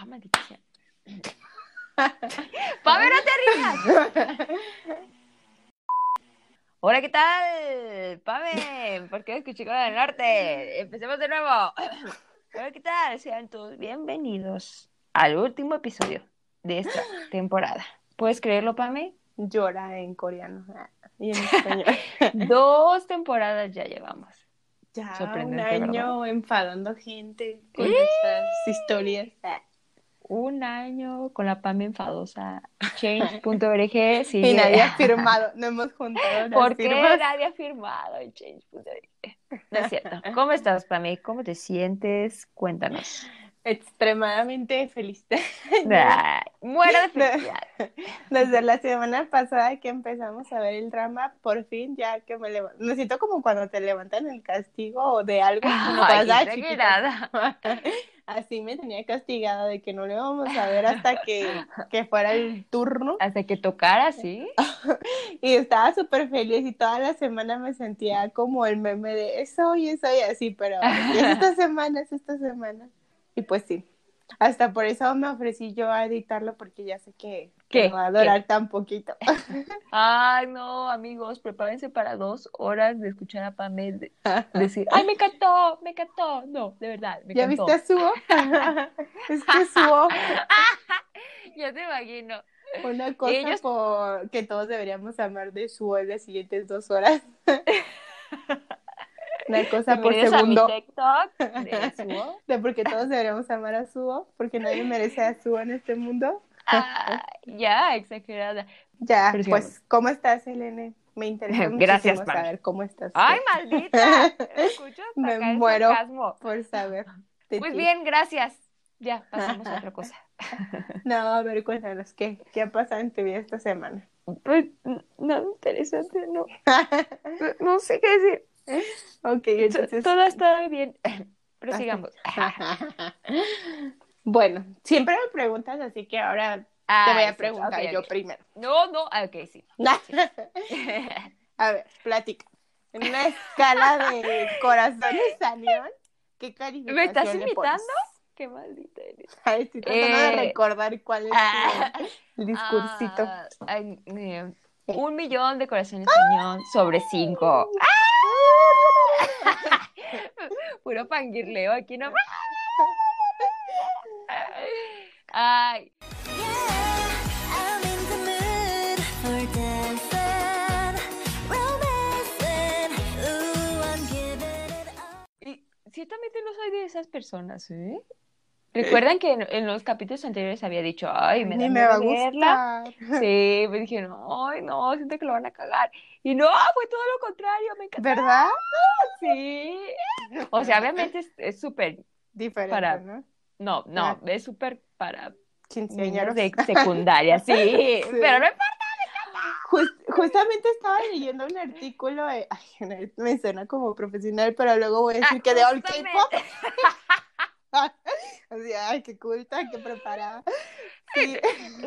[0.00, 0.60] Ah, maldita sea.
[2.84, 3.76] ¡Pame, no te rías!
[6.80, 8.20] Hola, ¿qué tal?
[8.20, 10.82] Pame, ¿por qué escuché con del norte?
[10.82, 11.48] Empecemos de nuevo.
[12.54, 13.18] Hola, ¿qué tal?
[13.18, 16.22] Sean todos bienvenidos al último episodio
[16.62, 17.02] de esta
[17.32, 17.84] temporada.
[18.14, 19.16] ¿Puedes creerlo, Pame?
[19.36, 21.96] Llora en coreano ah, y en español.
[22.46, 24.32] Dos temporadas ya llevamos.
[24.92, 29.30] Ya un año enfadando gente con nuestras historias.
[30.28, 32.62] Un año con la Pame enfadosa.
[32.96, 33.94] Change.org.
[34.32, 37.18] Y nadie ha firmado, no hemos juntado ¿Por qué firmas.
[37.18, 39.36] nadie ha firmado en Change.org?
[39.70, 40.20] No es cierto.
[40.34, 41.18] ¿Cómo estás, Pame?
[41.18, 42.46] ¿Cómo te sientes?
[42.54, 43.26] Cuéntanos.
[43.64, 45.26] Extremadamente feliz.
[45.90, 47.90] Ay, muero de felicidad.
[48.30, 52.50] Desde la semana pasada que empezamos a ver el drama, por fin ya que me
[52.50, 52.82] levanto.
[52.82, 55.68] Me siento como cuando te levantan el castigo de algo.
[55.68, 56.28] Ay.
[58.28, 62.34] Así me tenía castigada de que no lo íbamos a ver hasta que, que fuera
[62.34, 63.16] el turno.
[63.20, 64.46] Hasta que tocara, ¿sí?
[65.40, 69.76] Y estaba súper feliz y toda la semana me sentía como el meme de eso
[69.76, 72.90] y eso y así, pero es esta semana, es esta semana.
[73.38, 73.84] Y pues sí,
[74.40, 77.88] hasta por eso me ofrecí yo a editarlo porque ya sé que, que ¿Qué?
[77.88, 79.16] va a durar tan poquito.
[79.92, 84.12] Ay, no, amigos, prepárense para dos horas de escuchar a Pame de-
[84.54, 86.42] decir, ay, me encantó, me encantó.
[86.46, 88.12] No, de verdad, me ¿Ya viste a Suo?
[89.28, 90.08] es que Suo,
[91.56, 92.42] Ya te imagino.
[92.84, 97.22] una cosa Ellos- por que todos deberíamos amar de Suo en las siguientes dos horas.
[99.48, 100.66] Una cosa por Bienvenidos a mi segundo.
[100.66, 102.32] TikTok de.
[102.46, 106.42] De porque todos deberíamos amar a Suo, porque nadie merece a Suo en este mundo.
[106.66, 108.66] Ah, ya, exagerada.
[109.00, 109.64] Ya, Pero sigamos.
[109.66, 110.94] pues, ¿cómo estás, Elene?
[111.14, 113.10] Me interesa Gracias, muchísimo saber cómo estás.
[113.14, 114.26] Ay, maldita.
[114.56, 115.06] ¿Escuchas?
[115.16, 115.90] Me muero.
[116.40, 117.06] Por saber.
[117.48, 118.54] de Pues bien, gracias.
[119.00, 120.14] Ya, pasamos a otra cosa.
[121.04, 124.08] No, a ver, cuéntanos, ¿qué, qué ha pasado en tu vida esta semana?
[124.42, 124.66] Pues,
[125.16, 126.46] nada interesante, no.
[127.60, 128.44] No sé qué decir.
[129.22, 130.04] Ok, entonces...
[130.04, 130.98] Todo está bien.
[131.58, 132.10] Pero sigamos.
[134.22, 138.44] bueno, siempre me preguntas, así que ahora te voy a preguntar yo primero.
[138.54, 139.64] No, no, ah, ok, sí.
[141.56, 142.46] a ver, platica.
[142.92, 145.56] En una escala de corazones a
[146.38, 147.54] ¿qué calificación ¿Me estás le imitando?
[147.54, 147.82] pones?
[148.34, 149.36] Qué maldita eres.
[149.42, 151.92] Ay, estoy tratando de Eh, recordar cuál es ah,
[152.36, 153.24] el discursito.
[153.66, 153.80] Ah,
[154.88, 157.70] eh, un millón de corazones cañón sobre cinco.
[160.82, 162.10] Puro fangirleo aquí no.
[165.30, 165.92] Ay,
[175.40, 178.02] y ciertamente no soy de esas personas, ¿eh?
[178.74, 181.94] Recuerdan que en, en los capítulos anteriores había dicho, ay, me da Ni me va
[181.94, 182.82] a verla.
[182.84, 182.94] gustar.
[183.22, 185.90] Sí, me dijeron, ay, no, siento que lo van a cagar.
[186.22, 188.08] Y no, fue todo lo contrario, me encantó.
[188.08, 188.46] ¿Verdad?
[189.20, 189.78] Sí.
[190.50, 193.24] O sea, obviamente es- súper, Diferente, Para- ¿no?
[193.58, 194.18] no, no, Ah.
[194.26, 195.32] es súper para
[195.68, 196.34] Quinceañeros.
[196.34, 198.46] de secundaria, sí, pero no
[199.70, 202.46] Jus- justamente estaba leyendo un artículo de,
[202.80, 205.82] ay, me suena como profesional, pero luego voy a decir Ah, que de all.
[205.82, 206.32] K-pop.
[208.50, 210.42] Así, ay, qué culta, qué preparada.
[211.14, 211.36] Sí,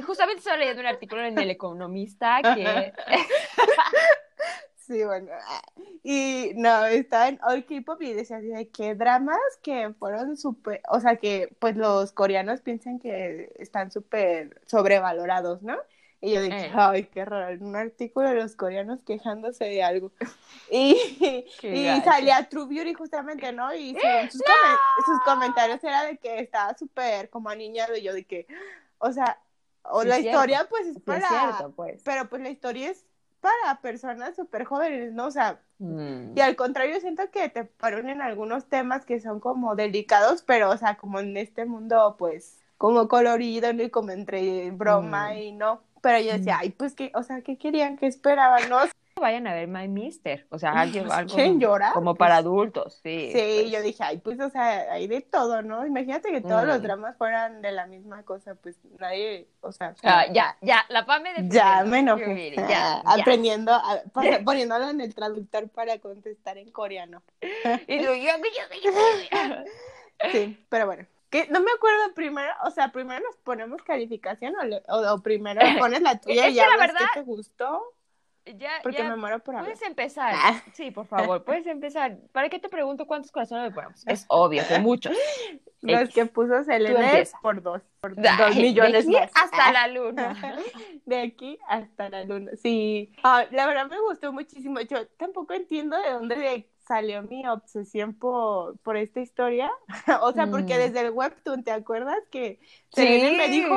[0.06, 2.94] Justamente estaba leyendo un artículo en El Economista que
[4.76, 5.32] sí, bueno.
[5.48, 5.62] ah,
[6.04, 10.82] Y no, estaba en all K-pop y decía así de que dramas que fueron súper,
[10.90, 15.78] o sea, que pues los coreanos piensan que están súper sobrevalorados, ¿no?
[16.24, 16.72] Y yo dije, Eh.
[16.76, 20.12] ay, qué raro, en un artículo de los coreanos quejándose de algo.
[20.74, 20.96] Y,
[21.64, 23.74] y salía True Beauty justamente, ¿no?
[23.74, 28.14] Y según sus, comen- sus comentarios era de que estaba súper como aniñado y yo
[28.14, 28.48] de que,
[29.00, 29.38] o sea,
[29.84, 30.30] o Sí, la cierto.
[30.38, 32.02] historia pues es Sí, para, es cierto, pues.
[32.06, 33.04] pero pues la historia es
[33.42, 35.26] para personas súper jóvenes, ¿no?
[35.26, 36.38] O sea, Mm.
[36.38, 40.78] y al contrario siento que te ponen algunos temas que son como delicados, pero o
[40.78, 43.82] sea, como en este mundo pues como colorido, ¿no?
[43.84, 45.38] Y como entre broma Mm.
[45.38, 45.82] y no.
[46.02, 47.98] Pero yo decía, ay, pues que, o sea, ¿qué querían?
[47.98, 48.68] ¿Qué esperaban?
[48.70, 48.80] No
[49.20, 51.94] Vayan a ver My Mister, o sea, algo, Pues, algo ¿quieren llorar?
[51.94, 53.30] como Pues, para adultos, sí.
[53.32, 53.72] Sí, pues.
[53.72, 55.86] yo dije, ay, pues, o sea, hay de todo, ¿no?
[55.86, 56.82] Imagínate que todos los Mm.
[56.82, 61.36] dramas fueran de la misma cosa, pues nadie, o sea, Ah, ya, ya, la Pame
[61.36, 62.52] de ya me enojé.
[62.56, 63.02] Ya, ya.
[63.06, 64.02] Aprendiendo, a-
[64.44, 67.22] poniéndolo en el traductor para contestar en coreano.
[67.88, 68.92] Y yo, yo, yo.
[70.32, 71.06] Sí, pero bueno.
[71.32, 75.22] Que no me acuerdo primero, o sea, primero nos ponemos calificación o, le- o, o
[75.24, 77.82] primero pones la tuya y que ya la verdad- qué te gustó.
[78.58, 79.72] Ya, porque ya me muero por hablar.
[79.72, 80.34] puedes empezar.
[80.36, 80.64] Ah.
[80.74, 82.18] Sí, por favor, puedes empezar.
[82.32, 84.04] ¿Para qué te pregunto cuántos corazones le ponemos?
[84.08, 85.16] Es obvio que muchos.
[85.82, 86.16] Los X.
[86.16, 87.12] que puso Selena
[87.44, 89.44] por dos, por Ay, dos millones de aquí más.
[89.44, 89.72] hasta Ah.
[89.72, 90.36] la luna.
[91.06, 93.14] De aquí hasta la luna, sí.
[93.24, 94.80] Ah, la verdad me gustó muchísimo.
[94.82, 99.72] Yo tampoco entiendo de dónde de- salió mi obsesión por, por esta historia.
[100.22, 100.78] o sea, porque Mm.
[100.78, 102.60] desde el webtoon, ¿te acuerdas que
[102.90, 103.76] Selena me dijo?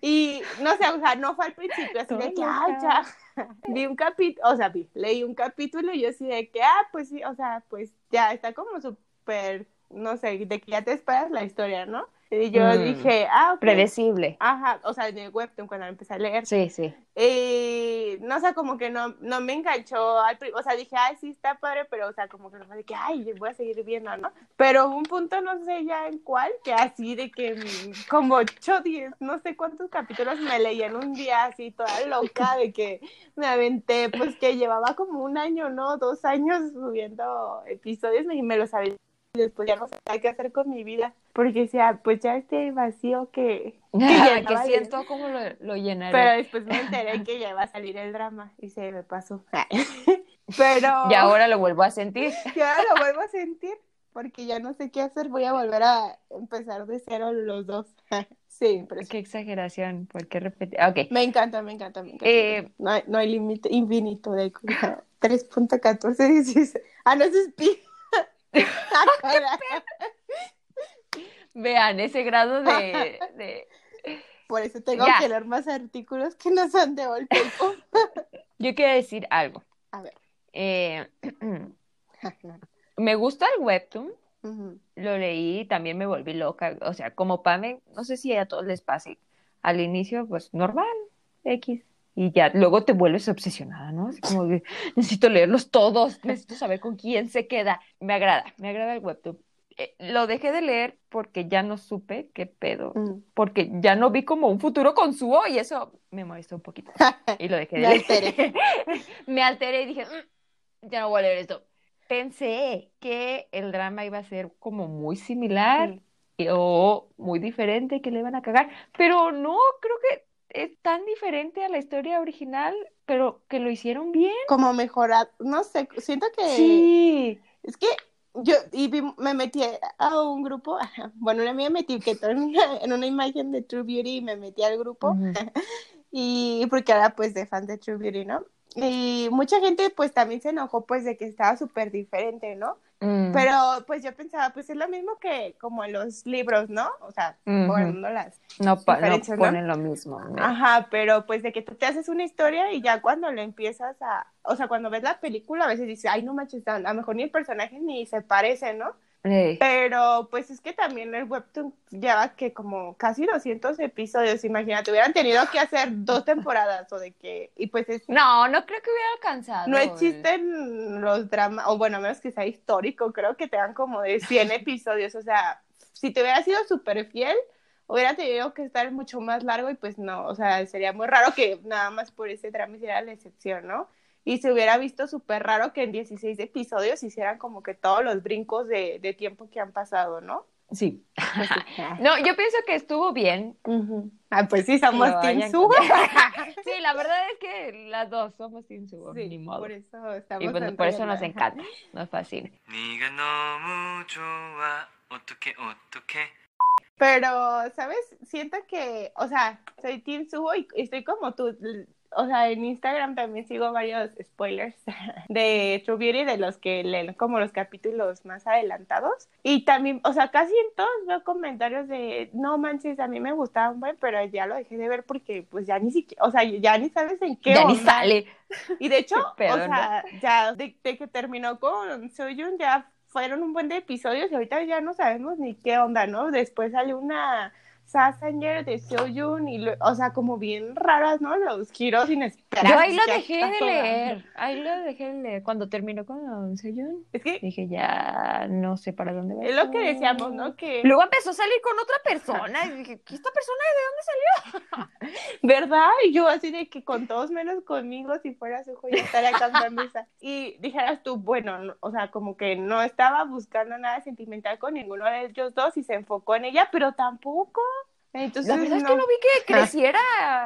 [0.00, 2.76] Y no sé, o sea, no fue al principio, así de que, loca.
[2.80, 3.04] ya.
[3.66, 6.88] Vi un capítulo, o sea, vi, leí un capítulo y yo así de que, ah,
[6.92, 10.92] pues sí, o sea, pues ya está como súper, no sé, de que ya te
[10.92, 12.08] esperas la historia, ¿no?
[12.30, 12.84] Y yo Mm.
[12.84, 13.60] dije, ah, ok.
[13.60, 14.36] Predecible.
[14.38, 16.44] Ajá, o sea, en el webtoon cuando lo empecé a leer.
[16.44, 16.94] Sí, sí.
[17.16, 21.30] Y no sé, como que no, no me enganchó al o sea, dije, ay, sí
[21.30, 24.14] está padre, pero, o sea, como que no de que, ay, voy a seguir viendo,
[24.18, 24.30] ¿no?
[24.56, 28.82] Pero un punto, no sé ya en cuál, que así de que mm, como 8,
[28.82, 33.00] 10, no sé cuántos capítulos me leí en un día, así toda loca, de que
[33.36, 35.96] me aventé, pues que llevaba como un año, ¿no?
[35.96, 38.98] Dos años subiendo episodios y me los aventé.
[39.34, 42.70] Y Después ya no sabía qué hacer con mi vida, porque decía, pues ya este
[42.72, 46.12] vacío que, que siento como lo, lo llenaré.
[46.12, 49.44] pero después me enteré que ya iba a salir el drama y se me pasó.
[50.56, 52.32] Pero Y ahora lo vuelvo a sentir.
[52.56, 53.74] ya lo vuelvo a sentir
[54.14, 55.28] porque ya no sé qué hacer.
[55.28, 57.94] Voy a volver a empezar de cero los dos.
[58.46, 60.78] Sí, pero Qué exageración, ¿por qué repetir?
[60.80, 61.10] Ok.
[61.10, 62.24] me encanta, me encanta, me encanta.
[62.26, 66.80] Eh, no hay, no hay límite infinito de 3.1416.
[67.04, 67.78] Ah, no, eso es pi.
[68.54, 69.58] Ah.
[71.54, 73.68] Vean ese grado de, de-
[74.46, 75.18] Por eso tengo Ya.
[75.18, 77.74] que leer más artículos que no son de Volpeco.
[78.58, 79.62] Yo quiero decir algo.
[79.90, 80.14] A ver.
[80.52, 81.06] Eh,
[82.96, 84.12] me gusta el webtoon,
[84.94, 86.76] lo leí, también me volví loca.
[86.82, 89.18] O sea, como Pame, no sé si a todos les pase.
[89.62, 90.86] Al inicio, pues normal,
[91.44, 91.82] X.
[92.20, 94.08] Y ya luego te vuelves obsesionada, ¿no?
[94.08, 94.64] Así como de,
[94.96, 97.80] necesito leerlos todos, necesito saber con quién se queda.
[98.00, 99.38] Me agrada, me agrada el webtoon.
[99.76, 103.20] Eh, lo dejé de leer porque ya no supe qué pedo, Mm.
[103.34, 106.90] porque ya no vi como un futuro con Suo y eso me molestó un poquito.
[107.38, 108.04] Y lo dejé de Me leer.
[108.10, 108.54] alteré.
[109.28, 111.62] Me alteré y dije, "Mm, ya no voy a leer esto.
[112.08, 115.90] Pensé que el drama iba a ser como muy similar
[116.40, 116.46] Mm.
[116.50, 121.64] o muy diferente, que le iban a cagar, pero no, creo que es tan diferente
[121.64, 122.74] a la historia original,
[123.06, 124.32] pero que lo hicieron bien.
[124.48, 127.40] Como mejorar, no sé, siento que Sí.
[127.62, 127.86] Es que
[128.34, 129.62] yo y vi- me metí
[129.98, 130.78] a un grupo,
[131.14, 134.36] bueno, una amiga me etiquetó en una, en una imagen de True Beauty y me
[134.36, 135.16] metí al grupo
[136.10, 138.44] y porque era pues de fan de True Beauty, ¿no?
[138.76, 142.78] Y mucha gente pues también se enojó pues de que estaba súper diferente, ¿no?
[143.00, 143.32] Mm.
[143.32, 143.54] Pero
[143.86, 146.90] pues yo pensaba pues es lo mismo que como en los libros, ¿no?
[147.00, 148.40] O sea, bueno, las...
[148.58, 149.44] No, pa- no diferencias, ¿no?
[149.44, 150.18] ponen lo mismo.
[150.18, 153.42] me- Ajá, pero pues de que tú te haces una historia y ya cuando le
[153.42, 154.26] empiezas a...
[154.42, 157.14] O sea, cuando ves la película a veces dices, ay, no manches, a lo mejor
[157.16, 158.94] ni el personaje ni se parece, ¿no?
[159.22, 165.12] Pero pues es que también el webtoon lleva que como casi 200 episodios, imagínate, hubieran
[165.12, 168.90] tenido que hacer dos temporadas o de que, y pues es, No, no creo que
[168.90, 169.68] hubiera alcanzado.
[169.68, 169.84] no eh.
[169.84, 174.20] existen los dramas, o bueno, a menos que sea histórico, creo que tengan como de
[174.20, 175.62] 100 episodios, o sea,
[175.92, 177.36] si te hubiera sido súper fiel,
[177.86, 181.34] hubiera tenido que estar mucho más largo y pues no, o sea, sería muy raro
[181.34, 183.88] que nada más por ese drama hiciera la excepción, ¿no?
[184.24, 188.22] y se hubiera visto súper raro que en 16 episodios hicieran como que todos los
[188.22, 190.46] brincos de, de tiempo que han pasado, ¿no?
[190.70, 191.02] Sí.
[192.00, 193.56] no, yo pienso que estuvo bien.
[194.30, 195.72] Ah, pues sí, somos Team Subo.
[196.64, 199.60] sí, la verdad es que las dos somos Team Subo, sí, ni modo.
[199.60, 202.50] Por eso estamos pues, y por eso nos encanta, nos fascina.
[206.98, 207.28] Pero,
[207.74, 208.16] ¿sabes?
[208.26, 211.56] Siento que, o sea, soy Team Subo y estoy como tú,
[212.16, 214.74] o sea, en Instagram también sigo varios spoilers
[215.28, 219.28] de True Beauty, de los que leen como los capítulos más adelantados.
[219.42, 223.32] Y también, o sea, casi en todos veo comentarios de, no manches, a mí me
[223.32, 226.30] gustaba un buen, pero ya lo dejé de ver porque pues ya ni siquiera, o
[226.30, 227.84] sea, ya ni sabes en qué Ya ni onda.
[227.84, 228.26] sale.
[228.78, 233.42] Y de hecho, pedo, o sea, ya de, de que terminó con Soyun, ya fueron
[233.42, 236.30] un buen de episodios y ahorita ya no sabemos ni qué onda, ¿no?
[236.30, 237.52] Después salió una
[237.88, 241.36] Sasanger de Soyun y, lo- o sea, como bien raras, ¿no?
[241.36, 242.70] Los giros inesperados.
[242.70, 245.42] Yo ahí lo dejé de leer, ahí lo dejé de leer.
[245.42, 249.44] Cuando terminó con Sejun, Es que dije, ya no sé para dónde va.
[249.44, 249.92] es lo que esto".
[249.94, 250.54] decíamos, ¿no?
[250.54, 254.02] Que, Luego empezó a salir con otra persona y dije, ¿qué esta persona de dónde
[254.04, 254.88] salió?
[255.42, 255.88] ¿verdad?
[256.04, 259.32] Y yo así de que con todos menos conmigo, si fuera su hijo, ya estaría
[259.32, 260.06] cantando esa.
[260.20, 264.74] Y dijeras tú, bueno, no- o sea, como que no estaba buscando nada sentimental con
[264.74, 267.60] ninguno de ellos dos y se enfocó en ella, pero tampoco.
[268.12, 270.00] Entonces, La verdad es que no vi que creciera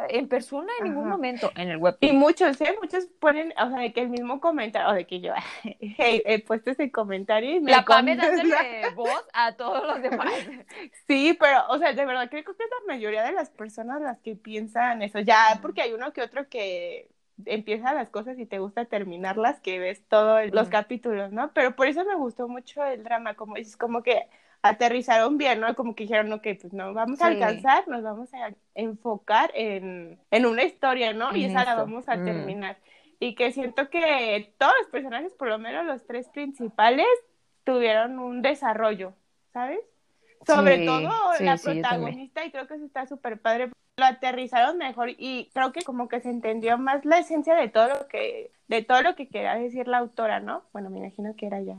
[0.08, 1.96] en persona en ningún momento en el web.
[2.00, 2.76] Y muchos, ¿eh?
[2.80, 6.42] Muchos ponen, o sea, de que el mismo comentario, o de que yo hey, he
[6.42, 10.32] puesto ese comentario y me La Pame dándole voz a todos los demás.
[11.06, 14.18] Sí, pero, o sea, de verdad creo que es la mayoría de las personas las
[14.20, 15.20] que piensan eso.
[15.20, 17.08] Ya, porque hay uno que otro que
[17.46, 21.52] empieza las cosas y te gusta terminarlas, que ves todos los capítulos, ¿no?
[21.52, 24.28] Pero por eso me gustó mucho el drama, como dices, como que
[24.62, 25.74] aterrizaron bien, ¿no?
[25.74, 30.46] Como que dijeron, ok, pues no vamos a alcanzar, nos vamos a enfocar en, en
[30.46, 31.34] una historia, ¿no?
[31.34, 32.22] Y esa la vamos a Mm.
[32.22, 32.78] terminar.
[33.20, 37.06] Y que siento que todos los personajes, por lo menos los tres principales,
[37.64, 39.14] tuvieron un desarrollo,
[39.52, 39.80] ¿sabes?
[40.46, 43.70] Sobre Sí, todo sí, la protagonista, y creo que eso está súper padre.
[43.96, 47.88] Lo aterrizaron mejor y creo que como que se entendió más la esencia de todo
[47.88, 50.64] lo que, de todo lo que quería decir la autora, ¿no?
[50.72, 51.76] Bueno, me imagino que era ya.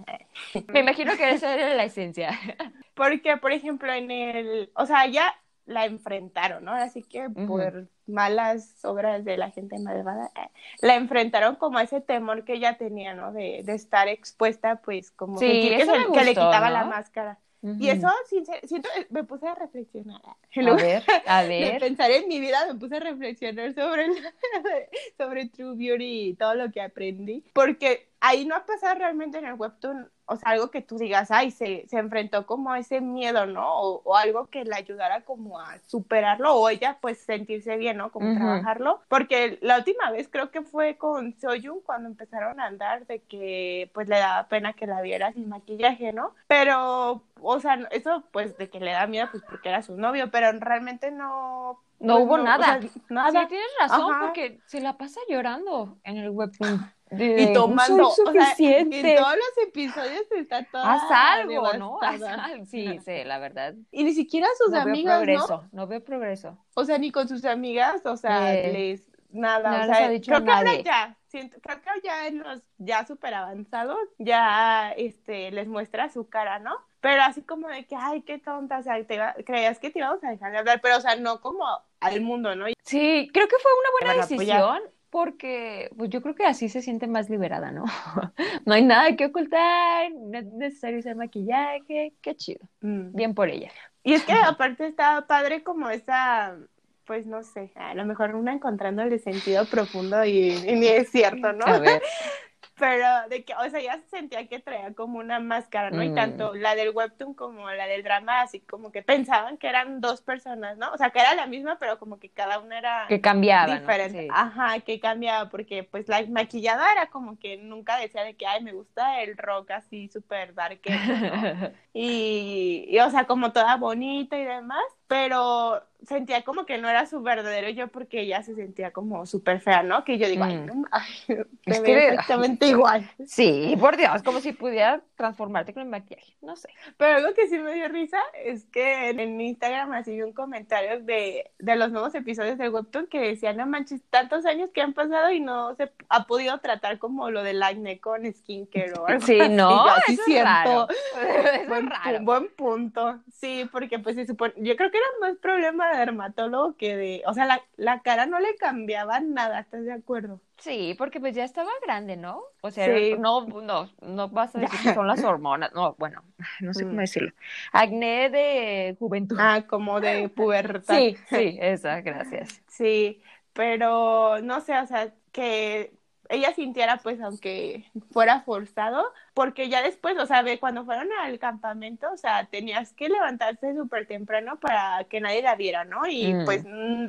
[0.71, 2.31] Me imagino que esa era la esencia.
[2.93, 5.33] Porque, por ejemplo, en el, o sea, ya
[5.65, 6.73] la enfrentaron, ¿no?
[6.73, 10.49] Así que por malas obras de la gente malvada, eh,
[10.81, 13.31] la enfrentaron como a ese temor que ella tenía, ¿no?
[13.31, 16.37] De, de estar expuesta, pues, como Sí, sentir que, eso se- me que le gustó,
[16.37, 16.69] quitaba ¿no?
[16.69, 17.39] la máscara.
[17.79, 20.21] Y eso, sincer- siento, me puse a reflexionar.
[20.25, 21.79] A ver, a de ver.
[21.79, 24.07] pensar en mi vida, me puse a reflexionar sobre,
[25.17, 27.43] sobre True Beauty y todo lo que aprendí.
[27.53, 31.29] Porque ahí no ha pasado realmente en el webtoon, o sea, algo que tú digas,
[31.29, 33.81] ay, se, se enfrentó como a ese miedo, ¿no?
[33.81, 38.13] O, o algo que le ayudara como a superarlo, o ella pues sentirse bien, ¿no?
[38.13, 39.01] Como trabajarlo.
[39.09, 43.91] Porque la última vez creo que fue con Soyun cuando empezaron a andar de que
[43.93, 46.33] pues le daba pena que la viera sin maquillaje, ¿no?
[46.47, 50.31] Pero, o sea, eso pues de que le da miedo pues porque era su novio,
[50.31, 51.81] pero realmente no...
[52.03, 52.79] No pues, hubo o nada.
[52.81, 53.41] sea, nada.
[53.41, 54.25] Sí, tienes razón, Ajá.
[54.25, 56.93] porque se la pasa llorando en el webtoon.
[57.09, 59.11] De, y "No tomando, soy o sea, suficiente.
[59.11, 61.99] en todos los episodios está toda Haz algo, ¿no?
[62.01, 62.45] Haz devastada.
[62.45, 62.65] algo.
[62.65, 63.75] Sí, sí, la verdad.
[63.91, 65.23] Y ni siquiera sus no veo amigas, ¿no?
[65.25, 66.57] progreso, no veo progreso.
[66.75, 70.05] O sea, ni con sus amigas, o sea, Eh, les nada, no o les sea,
[70.05, 70.83] ha dicho creo que ahora nadie.
[70.83, 76.27] ya, siento, creo que ya en los ya súper avanzados, ya este les muestra su
[76.29, 76.75] cara, ¿no?
[77.03, 79.99] Pero así como de que, ay, qué tonta, o sea, te iba- creías que te
[79.99, 81.65] íbamos a dejar de hablar, pero o sea, no como
[81.99, 82.65] al mundo, ¿no?
[82.85, 84.79] Sí, creo que fue una buena decisión
[85.09, 87.83] porque pues yo creo que así se siente más liberada, ¿no?
[88.65, 92.61] No hay nada que ocultar, no es necesario usar maquillaje, qué chido.
[92.79, 93.13] Mm.
[93.13, 93.69] Bien por ella.
[94.03, 96.55] Y es que aparte estaba padre como esa,
[97.03, 101.51] pues no sé, a lo mejor una encontrándole sentido profundo y, y ni es cierto,
[101.51, 101.65] ¿no?
[101.67, 102.01] A ver.
[102.75, 106.01] Pero de que, o sea, ya se sentía que traía como una máscara, ¿no?
[106.03, 110.01] Y tanto la del webtoon como la del drama, así como que pensaban que eran
[110.01, 110.91] dos personas, ¿no?
[110.91, 113.79] O sea, que era la misma, pero como que cada una era Que cambiaba, ¿no?
[113.79, 114.23] diferente.
[114.23, 114.27] Sí.
[114.31, 118.63] Ajá, que cambiaba, porque pues la maquillada era como que nunca decía de que, ay,
[118.63, 120.81] me gusta el rock así súper dark,
[121.29, 121.71] ¿no?
[121.93, 127.05] Y, y, o sea, como toda bonita y demás, pero sentía como que no era
[127.05, 130.03] su verdadero yo porque ella se sentía como súper fea, ¿no?
[130.03, 130.65] Que yo digo, ay, Mm.
[130.65, 131.03] no, ay,
[131.65, 133.09] Es se que- ve exactamente igual.
[133.27, 136.67] Sí, por Dios, como si pudiera transformarte con el maquillaje, no sé.
[136.97, 140.99] Pero algo que sí me dio risa es que en Instagram así vi un comentario
[141.01, 144.93] de, de los nuevos episodios de Webtoon que decía, no manches, tantos años que han
[144.93, 149.25] pasado y no se ha podido tratar como lo del acné con skincare o algo
[149.25, 149.49] Sí, así.
[149.53, 150.43] no, Yo así eso es siento.
[150.45, 150.87] raro.
[151.23, 152.19] Eso es Buen, raro.
[152.19, 153.19] pu- buen punto.
[153.31, 157.23] Sí, porque pues se supone, yo creo que era más problema de dermatólogo que de,
[157.25, 160.41] o sea, la, la cara no le cambiaba nada, ¿estás de acuerdo?
[160.57, 162.41] Sí, porque pues ya estaba grande, ¿no?
[162.61, 163.15] O sea, Sí.
[163.19, 166.23] no, no, no vas a decir que son las hormonas, no, bueno,
[166.61, 167.01] no sé cómo Mm.
[167.01, 167.31] decirlo.
[167.71, 169.35] Acné de juventud.
[169.39, 170.97] Ah, como de pubertad.
[170.97, 172.61] Sí, sí, esa, gracias.
[172.67, 173.21] Sí,
[173.53, 175.93] pero no sé, o sea, que
[176.29, 179.03] ella sintiera, pues, aunque fuera forzado,
[179.33, 183.75] porque ya después, o sea, ve, cuando fueron al campamento, o sea, tenías que levantarte
[183.75, 186.07] súper temprano para que nadie la viera, ¿no?
[186.07, 186.45] Y Mm.
[186.45, 187.07] pues, mm,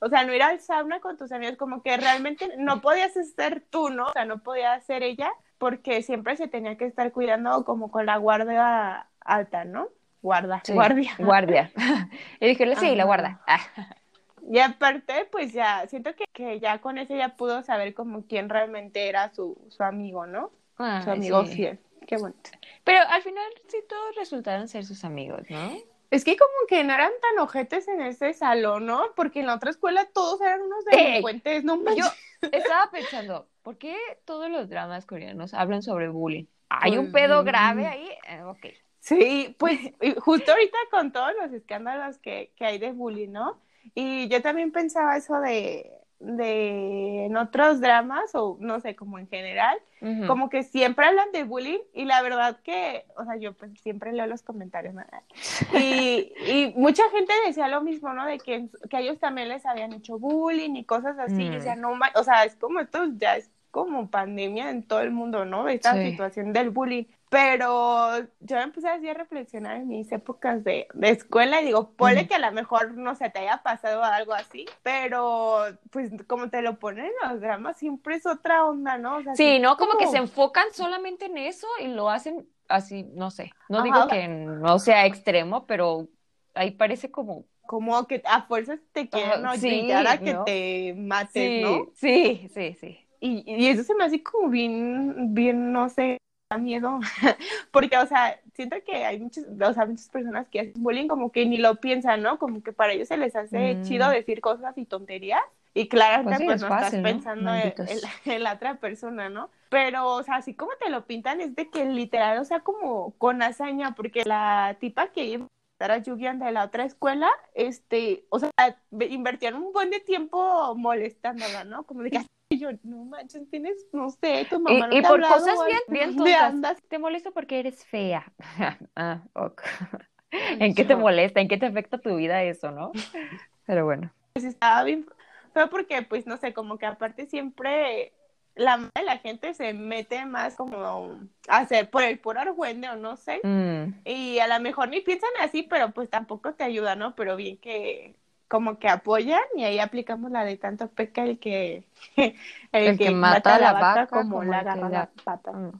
[0.00, 3.62] o sea, no ir al sauna con tus amigos, como que realmente no podías ser
[3.70, 4.06] tú, ¿no?
[4.06, 8.06] O sea, no podías ser ella, porque siempre se tenía que estar cuidando como con
[8.06, 9.88] la guardia alta, ¿no?
[10.22, 11.14] Guarda, Sí, guardia.
[11.18, 11.70] Guardia.
[12.40, 13.40] Y dije, sí, la guarda.
[13.46, 13.60] Ah,
[14.50, 18.48] Y aparte, pues ya, siento que, que ya con eso ya pudo saber como quién
[18.48, 20.50] realmente era su, su amigo, ¿no?
[20.76, 21.54] ay, Su amigo sí.
[21.54, 21.78] fiel.
[22.06, 22.50] Qué bonito.
[22.84, 25.72] Pero al final sí todos resultaron ser sus amigos, ¿no?
[26.10, 29.02] Es que como que no eran tan ojetes en ese salón, ¿no?
[29.14, 32.06] Porque en la otra escuela todos eran unos delincuentes, no Yo
[32.50, 36.46] estaba pensando, ¿por qué todos los dramas coreanos hablan sobre bullying?
[36.68, 37.44] ¿Hay un Pues, pedo mm.
[37.44, 38.08] grave ahí?
[38.28, 38.66] Eh, ok.
[39.00, 39.78] Sí, pues
[40.20, 43.60] justo ahorita con todos los escándalos que, que hay de bullying, ¿no?
[43.94, 49.28] Y yo también pensaba eso de, de en otros dramas o no sé, como en
[49.28, 49.78] general,
[50.24, 54.12] como que siempre hablan de bullying y la verdad que, o sea, yo pues siempre
[54.12, 55.02] leo los comentarios, ¿no?
[55.70, 58.26] Y, y mucha gente decía lo mismo, ¿no?
[58.26, 61.94] De que, que ellos también les habían hecho bullying y cosas así, y decía, no,
[61.94, 63.50] ma- o sea, es como esto ya es
[63.84, 65.68] como pandemia en todo el mundo, ¿no?
[65.68, 66.00] Esta Sí.
[66.00, 67.04] situación del bullying.
[67.30, 71.92] Pero yo me empecé así a reflexionar en mis épocas de, de escuela y digo,
[71.94, 72.28] ponle Ujú.
[72.28, 76.62] que a lo mejor no se te haya pasado algo así, pero pues como te
[76.62, 79.18] lo ponen en los dramas, siempre es otra onda, ¿no?
[79.18, 79.76] O sea, Sí, ¿no?
[79.76, 83.56] Como que se enfocan solamente en eso y lo hacen así, no sé.
[83.68, 86.08] No Ajá, digo que no sea extremo, pero
[86.54, 87.46] ahí parece como...
[87.66, 90.44] como que a fuerzas te quieren Ajá, sí, a que ¿no?
[90.44, 91.94] te mates, Sí, ¿no?
[91.94, 93.07] sí, sí, sí.
[93.20, 96.18] Y, y eso se me hace como bien, bien, no sé,
[96.50, 97.00] da miedo.
[97.72, 101.32] Porque, o sea, siento que hay muchas, o sea, muchas personas que hacen bullying como
[101.32, 102.38] que ni lo piensan, ¿no?
[102.38, 103.82] Como que para ellos se les hace Mm.
[103.82, 105.42] chido decir cosas y tonterías.
[105.74, 107.12] Y claramente, Pues sí, pues, es no fácil, estás ¿no?
[107.14, 107.90] pensando en, Malditos.
[107.90, 108.00] en-
[108.36, 109.50] en la otra persona, ¿no?
[109.68, 113.12] Pero, o sea, así como te lo pintan, es de que literal, o sea, como
[113.18, 115.46] con hazaña, porque la tipa que iba
[115.80, 118.50] a Yugian de la otra escuela, este, o sea,
[119.08, 121.84] invertían un buen de tiempo molestándola, ¿no?
[121.84, 122.18] Como de que
[122.50, 125.24] y yo, no manches, tienes, no sé, tu Y, mamá no y te ha por
[125.24, 126.52] hablado, cosas bien, bien ¿Dónde tontas.
[126.54, 126.82] andas?
[126.88, 128.32] Te molesto porque eres fea.
[128.96, 129.62] Ah, ok.
[130.30, 131.40] ¿En qué te molesta?
[131.40, 132.92] ¿En qué te afecta tu vida eso, no?
[133.66, 134.12] Pero bueno.
[134.32, 135.06] Pues estaba bien
[135.54, 138.12] feo porque, pues, no sé, como que aparte siempre
[138.54, 140.76] la la gente se mete más como
[141.48, 143.40] a hacer por el puro argüende o no sé.
[143.42, 147.14] Mm, Y a lo mejor ni piensan así, pero pues tampoco te ayuda, ¿no?
[147.14, 148.16] Pero bien que
[148.48, 151.84] como que apoyan y ahí aplicamos la de tanto peca el que
[152.72, 155.52] el, El que, que mata a la vaca, como la agarra la- la pata.
[155.52, 155.72] mm.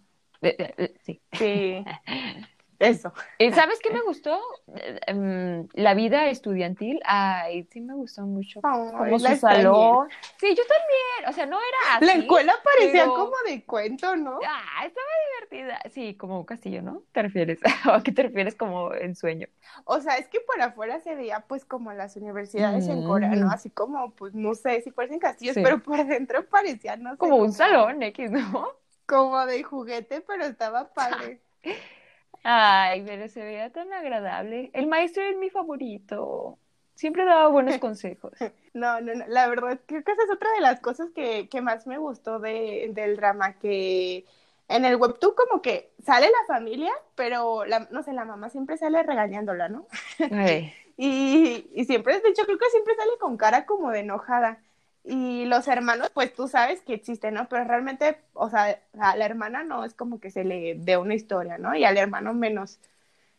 [0.43, 1.23] Eh, eh, eh, sí.
[1.33, 1.89] Sí,
[2.79, 3.13] eso.
[3.39, 4.41] ¿Y sabes qué me gustó?
[4.77, 7.01] Eh, em, la vida estudiantil.
[7.05, 8.61] Ay, sí me gustó mucho.
[8.63, 10.09] Como su salón.
[10.39, 11.29] Sí, yo también.
[11.29, 12.05] O sea, no era así.
[12.07, 14.39] La escuela parecía pero- como de cuento, ¿no?
[14.47, 15.07] Ah, estaba
[15.51, 15.81] divertida.
[15.91, 17.03] Sí, como un castillo, ¿no?
[17.13, 17.59] ¿Te refieres?
[17.89, 19.49] ¿O a qué te refieres como en sueño?
[19.85, 23.41] O sea, es que por afuera se veía pues como las universidades en Corea, Mm.
[23.41, 23.51] ¿no?
[23.51, 25.63] Así como, pues no sé si parecen castillos, Sí.
[25.65, 27.19] pero por dentro parecía, no sé.
[27.19, 28.69] Como un salón X, ¿no?
[29.07, 31.41] Como de juguete, pero estaba padre.
[32.43, 34.71] Ay, pero se veía tan agradable.
[34.75, 36.59] El maestro es mi favorito.
[36.95, 38.49] Siempre daba buenos consejos.
[38.75, 41.61] No, no, no, la verdad, creo que esa es otra de las cosas que, que
[41.63, 44.27] más me gustó de, del drama, que
[44.69, 48.77] en el webtoon como que sale la familia, pero la, no sé, la mamá siempre
[48.77, 49.89] sale regañándola, ¿no?
[50.31, 54.63] Ay, Y, y siempre, de hecho, creo que siempre sale con cara como de enojada.
[55.11, 57.49] Y los hermanos, pues tú sabes que existen, ¿no?
[57.49, 61.15] Pero realmente, o sea, a la hermana no es como que se le dé una
[61.15, 61.75] historia, ¿no?
[61.75, 62.79] Y al hermano menos.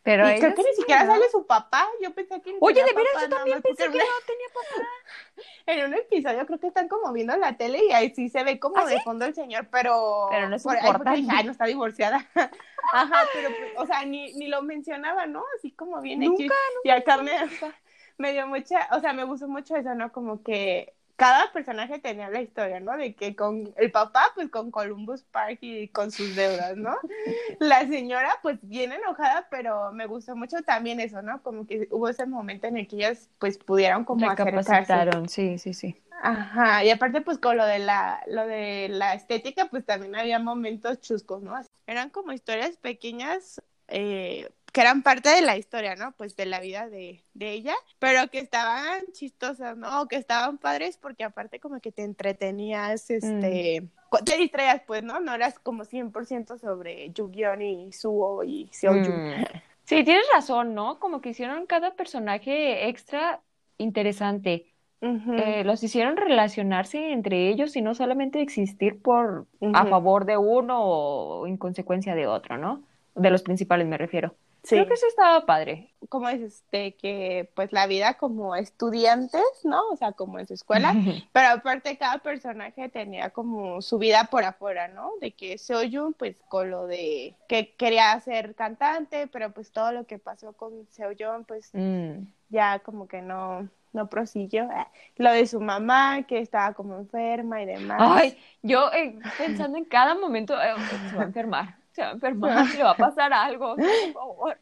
[0.02, 1.12] pero y creo que ni sí, siquiera ¿no?
[1.12, 1.86] sale su papá.
[2.02, 4.88] Yo pensé que ni Oye, de veras, yo también pensé que no tenía papá.
[5.66, 8.58] en un episodio creo que están como viendo la tele y ahí sí se ve
[8.58, 10.26] como ¿Ah, de fondo el señor, pero...
[10.30, 10.76] Pero no es por
[11.14, 12.26] dije, "Ay, no está divorciada.
[12.92, 15.44] Ajá, pero, o sea, ni, ni lo mencionaba, ¿no?
[15.56, 16.52] Así como bien Nunca, X.
[16.82, 17.30] Y acá me,
[18.18, 20.10] me dio mucha, o sea, me gustó mucho eso, ¿no?
[20.12, 22.96] Como que cada personaje tenía la historia, ¿no?
[22.96, 26.96] De que con el papá, pues con Columbus Park y con sus deudas, ¿no?
[27.58, 31.42] La señora, pues bien enojada, pero me gustó mucho también eso, ¿no?
[31.42, 35.28] Como que hubo ese momento en el que ellas, pues, pudieron como acercarse.
[35.28, 36.00] Sí, sí, sí.
[36.22, 40.38] Ajá, y aparte pues con lo de la, lo de la estética, pues también había
[40.38, 41.54] momentos chuscos, ¿no?
[41.86, 46.12] Eran como historias pequeñas eh, que eran parte de la historia, ¿no?
[46.12, 50.02] Pues de la vida de, de ella, pero que estaban chistosas, ¿no?
[50.02, 55.02] O que estaban padres porque aparte como que te entretenías, este, cu- te distraías, pues,
[55.02, 55.20] ¿no?
[55.20, 57.60] No eras como 100% sobre Yu-Gi-Oh!
[57.60, 59.28] y Suo y Seoyun.
[59.28, 59.44] Mm.
[59.84, 61.00] Sí, tienes razón, ¿no?
[61.00, 63.40] Como que hicieron cada personaje extra
[63.78, 64.66] interesante.
[65.02, 70.78] Eh, los hicieron relacionarse entre ellos y no solamente existir por a favor de uno
[70.84, 72.82] o en consecuencia de otro, ¿no?
[73.14, 74.34] De los principales me refiero.
[74.62, 74.76] Sí.
[74.76, 75.92] Creo que eso estaba padre.
[76.08, 79.80] como dices, de que pues la vida como estudiantes, ¿no?
[79.90, 80.92] O sea, como en su escuela,
[81.32, 85.12] pero aparte cada personaje tenía como su vida por afuera, ¿no?
[85.20, 90.04] De que Seoyun pues con lo de que quería ser cantante, pero pues todo lo
[90.06, 92.26] que pasó con Seoyun pues Mm.
[92.48, 94.68] ya como que no no prosiguió.
[95.16, 97.98] Lo de su mamá que estaba como enferma y demás.
[98.00, 100.74] Ay, yo eh, pensando en cada momento, eh,
[101.10, 104.58] se va a enfermar, se va a enfermar, le va a pasar algo, por favor.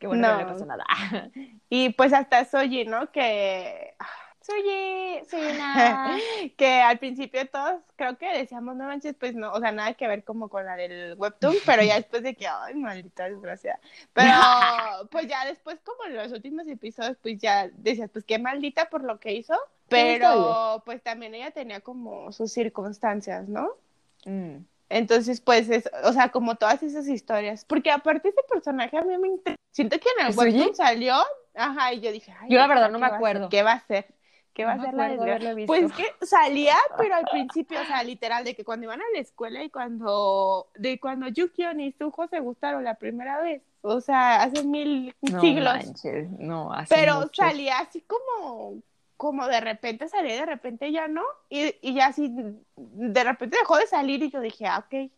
[0.00, 0.84] Qué bueno que no le pasó nada.
[1.68, 3.10] Y pues hasta Soji, ¿no?
[3.10, 3.94] Que
[4.40, 4.62] Soy,
[5.28, 6.16] soy una...
[6.56, 10.06] que al principio todos creo que decíamos, no manches, pues no, o sea, nada que
[10.06, 13.80] ver como con la del webtoon, pero ya después de que, ay, maldita desgracia.
[14.12, 14.30] Pero
[15.10, 19.02] pues ya después, como en los últimos episodios, pues ya decías, pues qué maldita por
[19.02, 19.56] lo que hizo,
[19.88, 23.70] pero pues también ella tenía como sus circunstancias, ¿no?
[24.26, 24.58] Mm.
[24.88, 29.18] Entonces, pues, es, o sea, como todas esas historias, porque aparte ese personaje a mí
[29.18, 29.56] me interesa.
[29.72, 31.14] Siento que en el ¿Es webtoon salió,
[31.54, 33.46] ajá, y yo dije, ay, Yo la verdad no ¿qué me va a acuerdo.
[33.46, 33.50] hacer?
[33.50, 34.06] ¿Qué va a hacer?
[34.54, 35.66] ¿Qué va a No hacer la desgracia?
[35.66, 39.20] Pues que salía, pero al principio, o sea, literal, de que cuando iban a la
[39.20, 44.42] escuela y cuando, de cuando Yukion y Suho se gustaron la primera vez, o sea,
[44.44, 45.74] hace mil No siglos.
[45.74, 47.42] manches, no, hace Pero mucho.
[47.42, 48.80] salía así como,
[49.16, 52.30] como de repente salía, y de repente ya no, y, y ya así,
[52.76, 55.10] de repente dejó de salir y yo dije, ah, ok.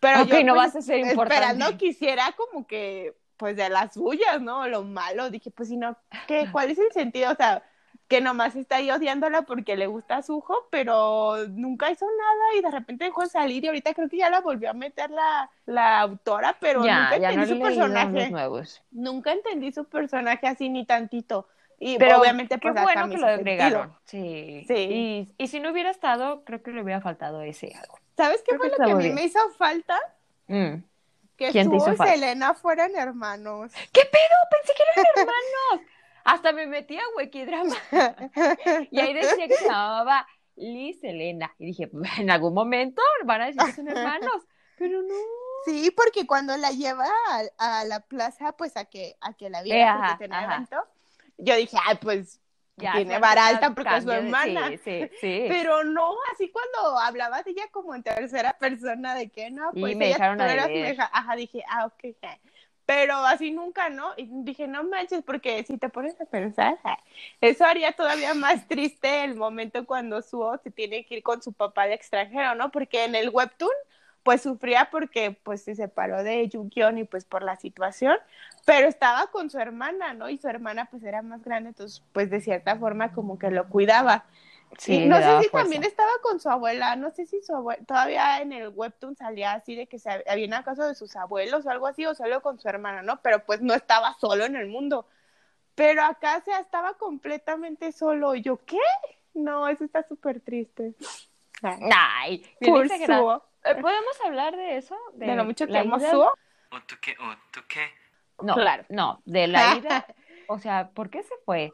[0.00, 1.34] Pero Ok, yo, no pues, vas a ser importante.
[1.34, 4.66] Esperando quisiera como que, pues de las suyas, ¿no?
[4.68, 6.48] Lo malo, dije, pues si no, ¿qué?
[6.50, 7.32] ¿Cuál es el sentido?
[7.32, 7.62] O sea,
[8.08, 12.62] que nomás está ahí odiándola porque le gusta a Sujo, pero nunca hizo nada y
[12.62, 15.50] de repente dejó de salir y ahorita creo que ya la volvió a meter la,
[15.66, 18.82] la autora, pero ya, nunca ya entendí su personaje nuevos.
[18.90, 21.46] nunca entendí su personaje así ni tantito.
[21.78, 23.96] Y Pero obviamente qué pues acá bueno que lo agregaron.
[24.04, 24.64] Sí.
[24.66, 24.74] Sí.
[24.74, 27.98] Y, y si no hubiera estado, creo que le hubiera faltado ese algo.
[28.16, 29.98] ¿Sabes qué Creo fue que lo que a mí me hizo falta?
[30.48, 30.82] Mm.
[31.36, 32.14] Que ¿Quién te hizo Suho y falta?
[32.14, 33.72] Selena fueran hermanos.
[33.92, 34.36] ¿Qué pedo?
[34.50, 35.88] Pensé que eran hermanos.
[36.24, 37.76] Hasta me metí a Wikidrama.
[38.90, 41.54] Y ahí decía que se llamaba Liz Elena.
[41.58, 44.46] Y dije, en algún momento van a decir que son hermanos.
[44.76, 45.14] Pero no.
[45.64, 47.06] Sí, porque cuando la lleva
[47.58, 50.44] a, a la plaza, pues a que, a que la Eh, viera ajá, porque tenía
[50.44, 50.76] evento,
[51.38, 52.40] yo dije, ay, pues
[52.76, 54.70] Ya, tiene vara alta porque es su de- hermana.
[54.70, 55.44] Sí, sí, sí.
[55.48, 59.80] Pero no, así cuando hablaba de ella como en tercera persona, de que no, Y
[59.80, 61.10] pues me ella, dejaron tú a eras.
[61.12, 62.14] Ajá, dije, ah, ok.
[62.86, 64.14] Pero así nunca, ¿no?
[64.16, 66.78] Y dije, no manches, porque si te pones a pensar,
[67.40, 71.52] eso haría todavía más triste el momento cuando Suo se tiene que ir con su
[71.52, 72.70] papá al extranjero, ¿no?
[72.70, 73.70] Porque en el webtoon,
[74.28, 78.14] pues sufría porque pues se separó de Yukion y pues por la situación,
[78.66, 80.28] pero estaba con su hermana, ¿no?
[80.28, 83.70] Y su hermana pues era más grande, entonces pues de cierta forma como que lo
[83.70, 84.26] cuidaba.
[84.76, 85.60] Sí, Y no sé si fuerza.
[85.62, 89.52] también estaba con su abuela, no sé si su abuela, todavía en el webtoon salía
[89.54, 92.42] así de que se había una casa de sus abuelos o algo así, o solo
[92.42, 93.22] con su hermana, ¿no?
[93.22, 95.06] Pero pues no estaba solo en el mundo.
[95.74, 98.34] Pero acá se estaba completamente solo.
[98.34, 98.76] Y yo, ¿qué?
[99.32, 100.92] No, eso está súper triste.
[101.62, 103.47] Ay, por exagerado.
[103.68, 104.96] Eh, ¿Podemos hablar de eso?
[105.14, 106.00] De, ¿De lo mucho que amo ¿O
[107.68, 107.92] qué?
[108.42, 110.06] No, claro, no, de la ida.
[110.48, 111.72] o sea, ¿por qué se fue?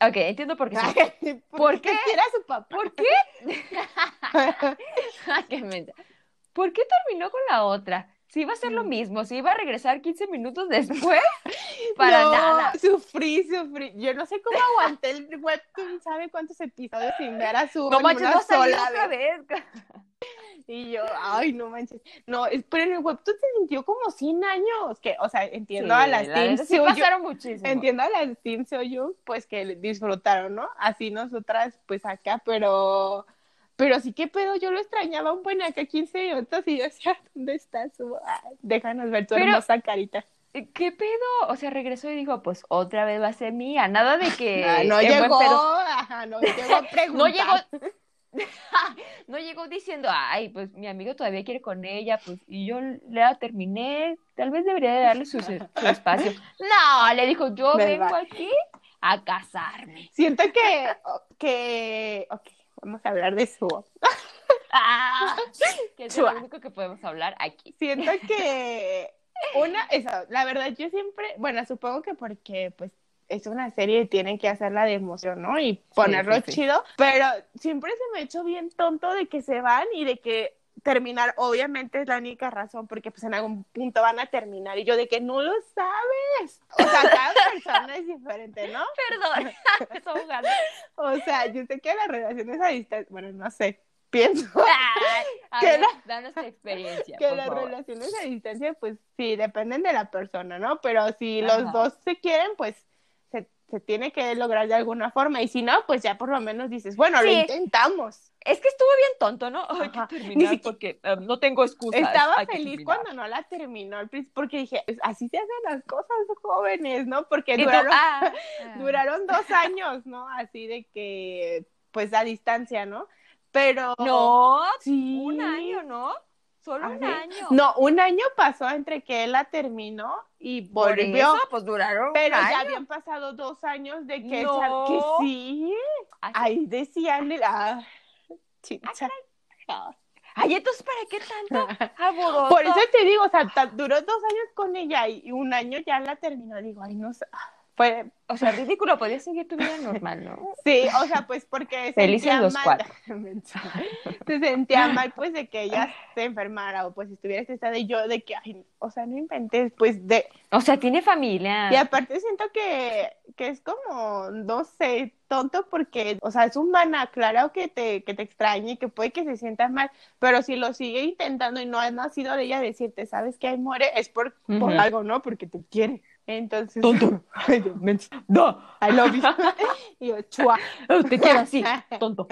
[0.00, 0.76] Ok, entiendo por qué.
[0.76, 1.34] Se...
[1.50, 1.90] ¿Por, ¿Por qué?
[2.12, 2.68] Era su papá.
[2.68, 3.04] ¿Por qué
[6.52, 8.13] ¿Por qué terminó con la otra?
[8.34, 11.20] Si iba a ser lo mismo, si iba a regresar 15 minutos después,
[11.96, 12.72] para No, nada.
[12.80, 13.92] Sufrí, sufrí.
[13.94, 18.00] Yo no sé cómo aguanté el webtoon, ¿sabe cuántos episodios sin ver a su No
[18.00, 19.46] manches, una sola otra vez?
[19.46, 19.62] vez.
[20.66, 22.00] Y yo, ay, no manches.
[22.26, 24.98] No, pero en el webtoon se sintió como 100 años.
[25.00, 27.68] Que, o sea, entiendo a las la Team sí pasaron muchísimo.
[27.68, 30.68] Entiendo a las Team Soyun, pues que disfrutaron, ¿no?
[30.78, 33.26] Así nosotras, pues acá, pero.
[33.76, 37.18] Pero sí que pedo, yo lo extrañaba un buen acá 15 minutos y yo decía,
[37.34, 38.16] ¿dónde está su?
[38.24, 40.24] Ay, déjanos ver tu Pero- hermosa carita.
[40.72, 41.48] ¿Qué pedo?
[41.48, 43.88] O sea, regresó y dijo, pues otra vez va a ser mía.
[43.88, 44.64] Nada de que.
[44.68, 47.66] Ah, no llegó, ajá, no llegó a No preguntar.
[47.72, 47.90] llegó.
[49.26, 52.78] no llegó diciendo, ay, pues mi amigo todavía quiere con ella, pues, y yo
[53.10, 55.52] la terminé, tal vez debería de darle su, su
[55.86, 56.32] espacio.
[56.60, 57.86] No, le dijo, yo ¿Verdad?
[58.10, 58.50] vengo aquí
[59.00, 60.08] a casarme.
[60.12, 60.88] Siento que,
[61.38, 62.48] que, ok,
[62.84, 63.68] vamos a hablar de su.
[64.70, 65.36] Ah,
[65.96, 67.74] que es lo único que podemos hablar aquí.
[67.78, 69.10] Siento que
[69.54, 72.92] una, eso, la verdad, yo siempre, bueno, supongo que porque pues
[73.28, 75.58] es una serie y tienen que hacerla de emoción, ¿no?
[75.58, 76.52] Y ponerlo sí, sí.
[76.52, 77.26] chido, pero
[77.58, 81.34] siempre se me ha hecho bien tonto de que se van y de que terminar,
[81.36, 84.96] obviamente es la única razón, porque pues en algún punto van a terminar y yo
[84.96, 86.60] de que no lo sabes.
[86.70, 88.82] O sea, cada persona es diferente, ¿no?
[89.08, 89.52] Perdón,
[89.94, 90.48] estoy ahogando.
[90.96, 95.60] O sea, yo sé que las relaciones a distancia, bueno, no sé, pienso Ay, a
[95.60, 97.64] Que ver, la- danos tu experiencia, que por las favor.
[97.64, 100.80] relaciones a distancia, pues sí, dependen de la persona, ¿no?
[100.80, 102.76] Pero si los dos se quieren, pues
[103.32, 105.40] se, se tiene que lograr de alguna forma.
[105.40, 108.32] Y si no, pues ya por lo menos dices, bueno, lo intentamos.
[108.44, 109.66] Es que estuvo bien tonto, ¿no?
[109.70, 112.00] Hay que terminar siquiera- porque eh, no tengo excusas.
[112.02, 113.96] Estaba feliz cuando no la terminó
[114.34, 117.26] porque dije, "Pues, así se hacen las cosas jóvenes, ¿no?
[117.28, 118.20] Porque duraron, ah,
[118.62, 118.74] ah.
[118.78, 120.28] duraron dos años, ¿no?
[120.28, 123.08] Así de que, pues a distancia, ¿no?
[123.50, 123.94] Pero...
[123.98, 125.18] No, sí.
[125.22, 126.12] un año, ¿no?
[126.64, 127.46] Solo un año.
[127.50, 131.34] No, un año pasó entre que él la terminó y Por volvió.
[131.34, 132.58] eso, pues duraron Pero un ya año.
[132.58, 134.84] habían pasado dos años de que, No.
[134.88, 135.74] que sí.
[136.22, 137.82] Ay, Ahí decían, ah,
[138.64, 139.08] chincha.
[140.36, 141.68] Ay, entonces, ¿para qué tanto?
[142.48, 145.78] Por eso te digo, o sea, duró dos años con ella y y un año
[145.86, 146.60] ya la terminó.
[146.60, 147.26] Digo, ay, no sé.
[147.76, 150.38] Fue, O sea, ridículo, podías seguir tu vida normal, ¿no?
[150.64, 152.62] sí, o sea, pues porque Felices los mal.
[152.64, 152.94] cuatro.
[154.26, 158.06] se sentía mal, pues, de que ella se enfermara o pues estuviera estresada y yo
[158.08, 161.72] de que, ay, o sea, no inventes, pues, de, O sea, tiene familia.
[161.72, 167.08] Y aparte siento que, que es como, no sé, tonto porque, o sea, es humana,
[167.12, 170.72] claro que te, que te extrañe, que puede que se sienta mal, pero si lo
[170.74, 173.90] sigue intentando y no ha nacido de ella decirte, ¿sabes que ahí muere?
[173.98, 175.22] Es por, por algo, ¿no?
[175.22, 176.02] Porque te quiere.
[176.26, 177.22] Entonces, Tonto.
[177.34, 178.10] Ay, Dios.
[178.28, 179.22] No, I love you.
[180.00, 180.58] y yo, chua,
[181.08, 181.62] te quiero así,
[182.00, 182.26] tonto.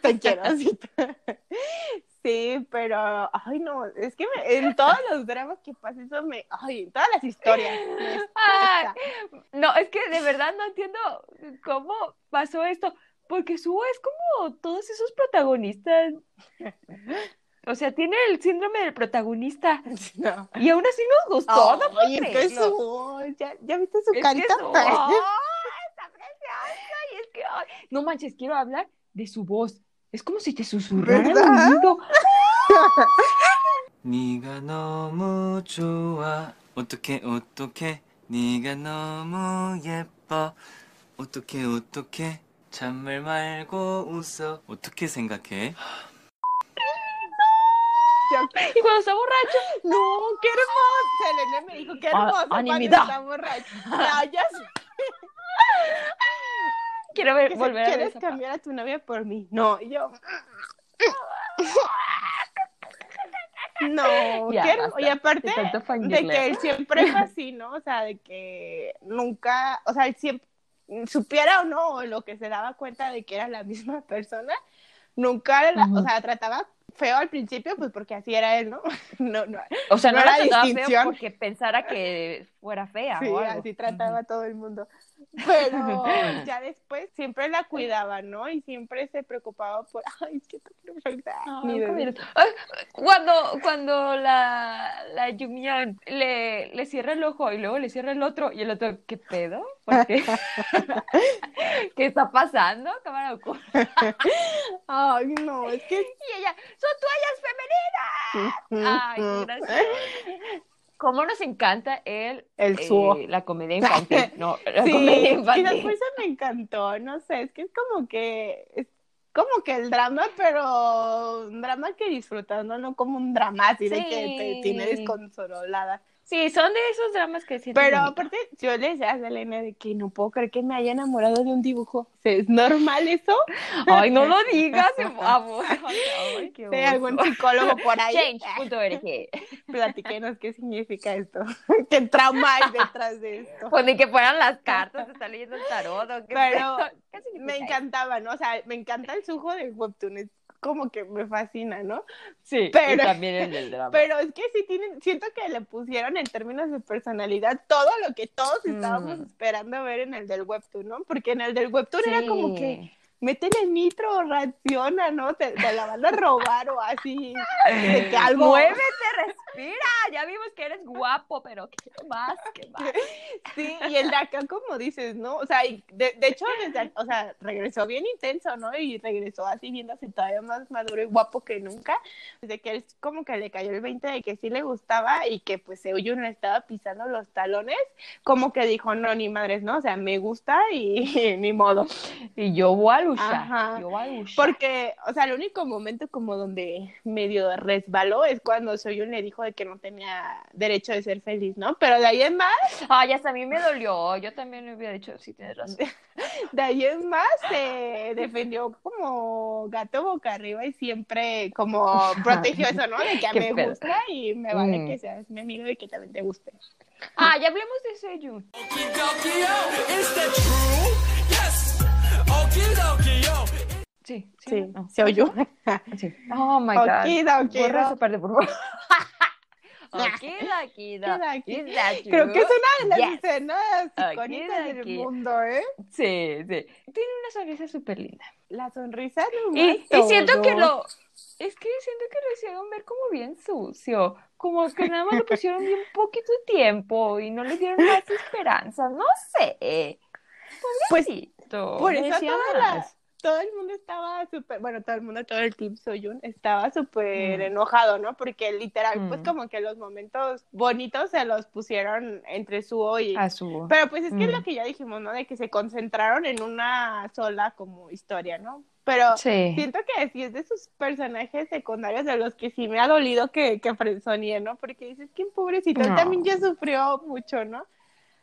[0.00, 0.78] te quiero así.
[2.24, 6.46] Sí, pero, ay, no, es que me- en todos los dramas que pasa eso me,
[6.50, 7.78] ay, en todas las historias.
[8.34, 8.86] Ay,
[9.52, 10.98] no, es que de verdad no entiendo
[11.64, 11.94] cómo
[12.30, 12.94] pasó esto,
[13.28, 16.14] porque Suho es como todos esos protagonistas.
[17.65, 19.81] O sea, tiene el síndrome del protagonista
[20.15, 20.49] No.
[20.55, 22.63] y aún así nos gustó, no puedo Ay, es que creerlo.
[22.63, 24.53] su voz, ¿ya, ya viste su Es que carita?
[24.57, 24.93] su- ¡Ay,
[25.89, 26.97] está preciosa!
[27.13, 29.81] Y es que, ay, no manches, quiero hablar de su voz.
[30.11, 31.51] Es como si te susurrara al ¿Verdad?
[31.51, 31.97] oído.
[34.03, 40.53] 네가 너무 좋아 어떡해 어떡해 네가 너무 예뻐
[41.17, 42.39] 어떡해 어떡해
[42.71, 45.73] 잔말 말고 웃어 어떻게 생각해?
[48.76, 49.98] Y cuando está borracho, No,
[50.40, 51.08] qué hermoso.
[51.22, 53.74] Selene me dijo, qué Ah, hermoso cuando está borracho.
[53.90, 54.64] Ya, ya sé.
[57.14, 59.48] quiero ver, se- volver a ver ¿Quieres cambiar a tu novia por mí?
[59.50, 60.10] No, y yo.
[63.80, 65.52] No, Ya, basta Y aparte
[66.00, 67.72] de que él siempre fue así, ¿no?
[67.72, 70.46] O sea, de que nunca, o sea, él siempre,
[71.06, 74.54] supiera o no, o lo que se daba cuenta de que era la misma persona,
[75.16, 78.82] nunca, la- o sea, trataba feo al principio, pues porque así era él, ¿no?
[79.18, 81.02] No, no, O sea, no, era trataba feo distinción.
[81.02, 83.60] porque pensara que fuera fea Sí, o algo.
[83.60, 84.86] así trataba a todo el mundo.
[85.46, 86.04] Pero
[86.46, 88.48] ya después siempre la cuidaba, ¿no?
[88.48, 90.60] Y siempre se preocupaba por, ay, es que
[91.64, 92.12] bebé".
[92.12, 92.50] vi- Ay,
[92.92, 98.22] Cuando, cuando la, la Yumian le, le cierra el ojo y luego le cierra el
[98.22, 99.66] otro y el otro, ¿qué pedo?
[99.84, 100.22] ¿Por qué?
[101.96, 102.90] ¿Qué está pasando?
[103.02, 103.38] Cámara.
[104.86, 106.00] Ay, no, es que...
[106.00, 109.02] Y ella, son toallas femeninas.
[109.02, 110.71] Ay, qué gracioso.
[111.02, 114.30] ¿Cómo nos encanta el, El eh, la comedia infantil?
[114.38, 118.06] No, la Sí, comedia y después se me encantó, no sé, es que es como
[118.06, 118.68] que...
[118.76, 118.86] Es
[119.32, 122.78] como que el drama, pero un drama que disfrutas, ¿no?
[122.78, 126.02] No como un drama así de que te tiene desconsolada.
[126.24, 129.74] Sí, son de esos dramas que sientes Pero aparte, yo le decía a Selena de
[129.74, 132.08] que no puedo creer que me haya enamorado de un dibujo.
[132.24, 133.36] ¿Es normal eso?
[133.86, 135.64] Ay, no lo digas, amor.
[135.68, 138.14] Ay, qué ¿Hay algún psicólogo por ahí?
[138.14, 139.02] Change.org.
[139.66, 141.40] Platíquenos qué significa esto.
[141.90, 143.68] ¿Qué trauma hay detrás de esto?
[143.68, 146.10] Pues ni que fueran las cartas, está leyendo el tarot.
[146.10, 146.76] ¿o qué Pero?
[147.10, 148.32] ¿Qué Me encantaba, ¿no?
[148.32, 150.18] O sea, me encanta el sujo del webtoon.
[150.18, 150.28] Es
[150.62, 152.04] como que me fascina, ¿no?
[152.42, 153.90] Sí, pero- y también el del drama.
[153.92, 158.14] Pero es que sí tienen, siento que le pusieron en términos de personalidad todo lo
[158.14, 159.22] que todos estábamos Mm.
[159.24, 161.00] esperando ver en el del webtoon, ¿no?
[161.04, 162.92] Porque en el del webtoon era como que
[163.22, 165.32] métele nitro reacciona, ¿no?
[165.34, 167.34] Te, te la van a robar o así.
[167.66, 168.46] De que algo.
[168.46, 168.80] Muévete,
[169.24, 169.76] respira.
[170.12, 172.36] Ya vimos que eres guapo, pero ¿qué más?
[172.52, 172.92] ¿Qué más?
[173.54, 175.36] Sí, y el de acá, como dices, ¿no?
[175.36, 178.76] O sea, y de, de hecho, desde, o sea, regresó bien intenso, ¿no?
[178.76, 181.96] Y regresó así viéndose todavía más maduro y guapo que nunca.
[182.40, 185.40] Desde que él como que le cayó el 20 de que sí le gustaba y
[185.40, 187.76] que pues Seuyun le estaba pisando los talones,
[188.24, 189.78] como que dijo, no, ni madres, ¿no?
[189.78, 191.86] O sea, me gusta y ni modo.
[192.34, 193.78] Y yo voy Ajá.
[193.80, 194.34] Yo voy a luchar.
[194.36, 199.42] Porque, o sea, el único momento como donde medio resbaló es cuando Soyun le dijo
[199.42, 201.76] de que no tenía derecho de ser feliz, ¿no?
[201.78, 202.48] Pero de ahí en más,
[202.88, 204.16] Ay, hasta a mí me dolió.
[204.16, 205.76] Yo también le hubiera dicho, sí, tienes razón.
[206.52, 212.86] de ahí en más se defendió como gato boca arriba y siempre como protegió eso,
[212.86, 212.98] ¿no?
[212.98, 213.68] De que me pedo.
[213.70, 214.86] gusta y me vale Mm.
[214.86, 216.52] que seas mi amigo y que también te guste.
[217.16, 218.50] Ah, ya hablemos de Seyun.
[224.04, 224.50] Sí, sí.
[224.50, 224.88] Sí, no.
[224.90, 225.48] Seoyun.
[225.96, 226.12] Sí.
[226.34, 227.02] Oh my God.
[227.02, 227.86] Okidoki, Borra ¿no?
[227.86, 228.48] esa parte, por favor.
[229.92, 230.72] That Creo
[232.32, 233.20] que es una de las Yes.
[233.22, 235.62] escenas icónicas del mundo, ¿eh?
[235.90, 236.46] Sí, sí.
[236.46, 238.24] Tiene una sonrisa súper linda.
[238.48, 240.82] La sonrisa no Y, y siento que lo.
[241.38, 244.16] Es que siento que lo hicieron ver como bien sucio.
[244.38, 248.90] Como que nada más lo pusieron bien poquito tiempo y no le dieron más esperanzas.
[248.92, 249.04] No
[249.38, 249.98] sé.
[250.88, 251.06] Pues,
[251.78, 252.86] Por eso toda
[253.22, 257.38] todo el mundo estaba súper, bueno, todo el mundo, todo el team Soyun estaba súper
[257.38, 257.42] Mm.
[257.42, 258.16] enojado, ¿no?
[258.16, 259.24] Porque literal, pues Mm.
[259.24, 263.14] como que los momentos bonitos se los pusieron entre Suho y...
[263.16, 263.66] A su.
[263.68, 264.34] Pero pues es que es Mm.
[264.34, 265.12] lo que ya dijimos, ¿no?
[265.12, 268.64] De que se concentraron en una sola como historia, ¿no?
[268.82, 269.52] Pero Sí.
[269.54, 273.30] siento que sí es de sus personajes secundarios de los que sí me ha dolido
[273.30, 274.56] que, que frenzonee, ¿no?
[274.56, 275.94] Porque dices que pobrecito, él No.
[275.94, 277.64] también ya sufrió mucho, ¿no?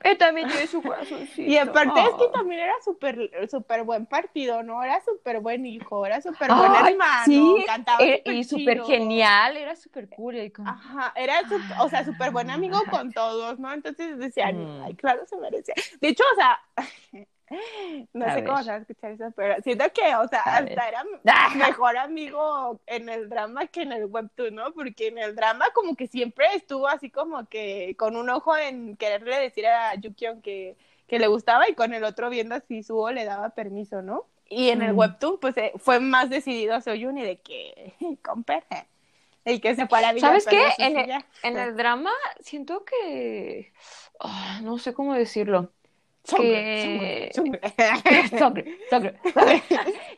[0.04, 1.42] Él también tiene su corazoncito.
[1.42, 2.32] Y aparte es que Oh.
[2.32, 4.84] también era súper súper buen partido, ¿no?
[4.84, 9.58] Era súper buen hijo, era súper buen Ay, hermano, sí, cantaba eh, y súper genial,
[9.58, 10.36] era súper cool.
[10.38, 11.42] y Ajá, era,
[11.80, 13.74] o sea, súper buen amigo con todos, ¿no?
[13.74, 14.84] Entonces decían, Mm.
[14.86, 15.74] ay, claro, se merece.
[16.00, 16.60] De hecho, o sea,
[18.14, 20.58] no A sé cómo se va a escuchar eso, pero siento que, o sea, A
[20.58, 21.04] hasta era
[21.56, 24.74] mejor amigo en el drama que en el webtoon, ¿no?
[24.74, 28.96] Porque en el drama como que siempre estuvo así como que con un ojo en
[28.98, 33.12] quererle decir a Yukion que, que le gustaba y con el otro viendo si Suho
[33.12, 34.26] le daba permiso, ¿no?
[34.50, 34.98] Y en el Mm.
[34.98, 38.64] webtoon, pues eh, fue más decidido Soyun y de que, comper,
[39.46, 40.58] el que se fue a la villa ¿Sabes qué?
[40.80, 43.74] el, en el drama siento que...
[44.20, 45.74] ah, no sé cómo decirlo.
[46.30, 47.32] Sangre,
[48.38, 49.20] sangre, sangre.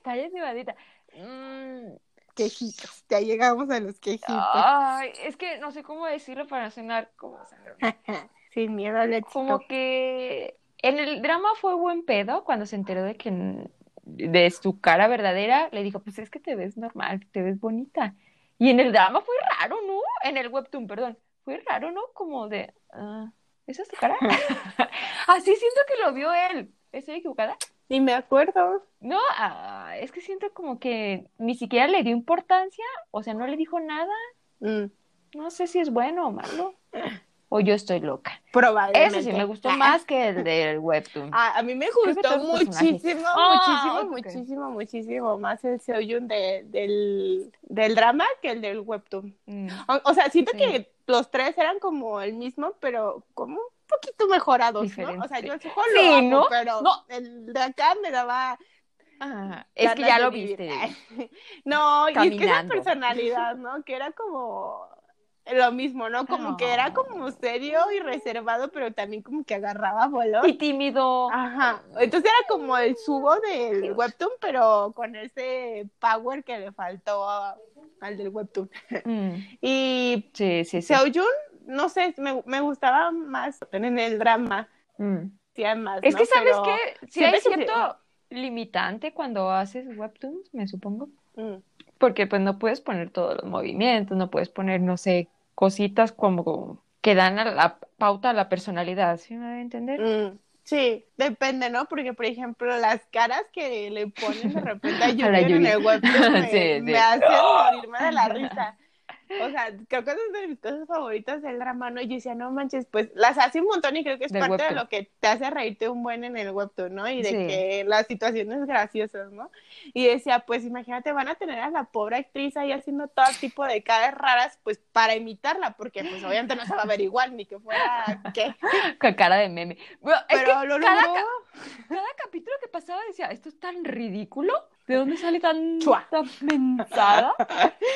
[0.04, 0.76] Cállate.
[1.14, 1.94] Mm,
[2.36, 4.30] Quejitos, ya llegamos a los quejitos.
[4.30, 7.76] ay, es que no sé cómo decirlo para sonar como sangre.
[8.54, 9.34] Sin miedo al éxito.
[9.34, 13.32] Como que en el drama fue buen pedo cuando se enteró de que
[14.04, 18.16] de su cara verdadera le dijo, pues es que te ves normal, te ves bonita.
[18.58, 20.00] Y en el drama fue raro, ¿no?
[20.24, 21.18] En el webtoon, perdón.
[21.44, 22.02] Fue raro, ¿no?
[22.14, 23.32] Como de, ah,
[23.68, 24.18] ¿esa es tu cara?
[25.28, 26.74] Así siento que lo vio él.
[26.92, 27.58] ¿Estoy equivocada?
[27.90, 28.86] Ni me acuerdo.
[29.00, 33.48] No, ah, es que siento como que ni siquiera le dio importancia, o sea, no
[33.48, 34.14] le dijo nada.
[34.60, 34.86] Mm,
[35.36, 36.76] No sé si es bueno o malo.
[37.54, 38.42] O yo estoy loca.
[38.54, 39.20] probablemente.
[39.20, 41.32] Ese sí me gustó Ah, más que el del webtoon.
[41.34, 47.52] A, a mí me gustó muchísimo, Ah, muchísimo, muchísimo, muchísimo más el Seoyun de, del,
[47.64, 49.36] del drama que el del webtoon.
[49.48, 49.68] Mm.
[49.88, 50.60] O, o sea, siento Sí.
[50.60, 55.22] que los tres eran como el mismo, pero como un poquito mejorados, ¿no?
[55.24, 56.46] O sea, yo el Suho Sí, lo amo, ¿no?
[56.50, 57.04] pero No.
[57.10, 58.58] el de acá me daba
[59.20, 60.58] Ah, es que ya lo vivir.
[60.58, 60.96] viste.
[61.66, 63.84] No, y es que esa personalidad, ¿no?
[63.84, 64.88] Que era como
[65.54, 66.26] lo mismo, ¿no?
[66.28, 70.48] Como que era como serio y reservado, pero también como que agarraba bolón.
[70.48, 71.30] Y tímido.
[71.32, 71.82] Ajá.
[72.00, 77.58] Entonces era como el subo del webtoon, pero con ese power que le faltó a-
[78.02, 78.70] al del webtoon.
[79.06, 80.94] Mm, Y Sí, sí, sí.
[80.94, 81.26] Seoyun,
[81.66, 84.68] no sé, me, me gustaba más en el drama.
[84.98, 85.26] Mm.
[85.78, 86.20] más, Es ¿no?
[86.20, 87.98] que sabes Pero- que si hay cierto
[88.30, 91.10] limitante cuando haces webtoons, me supongo.
[91.36, 91.56] Mm.
[92.02, 96.84] Porque pues no puedes poner todos los movimientos, no puedes poner, no sé, cositas como
[97.02, 100.02] que dan a la pauta a la personalidad, ¿sí me a entender?
[100.02, 101.86] Mm, Sí, depende, ¿no?
[101.86, 105.68] Porque, por ejemplo, las caras que le ponen de repente a Yukion en Yuri.
[105.68, 106.82] el webtoon me, Sí, sí.
[106.82, 108.78] me hacen morirme de la risa.
[109.42, 112.02] O sea, creo que es de mis cosas favoritas del drama, ¿no?
[112.02, 114.42] Y yo decía, no manches, pues las hace un montón y creo que es Del
[114.48, 117.10] parte de lo que te hace reírte un buen en el webtoon, ¿no?
[117.10, 117.36] Y de Sí.
[117.36, 119.52] que las situaciones graciosas, ¿no?
[119.94, 123.66] Y decía, pues imagínate, van a tener a la pobre actriz ahí haciendo todo tipo
[123.66, 127.36] de caras raras, pues para imitarla, porque pues obviamente no se va a ver igual,
[127.36, 128.56] ni que fuera, ¿qué?
[129.00, 129.78] Con cara de meme.
[130.02, 131.14] Bueno, es Pero que lo cada, logró.
[131.14, 134.54] ca- cada capítulo que pasaba decía, esto es tan ridículo,
[134.88, 135.80] ¿de dónde sale tan
[136.42, 137.34] mensada?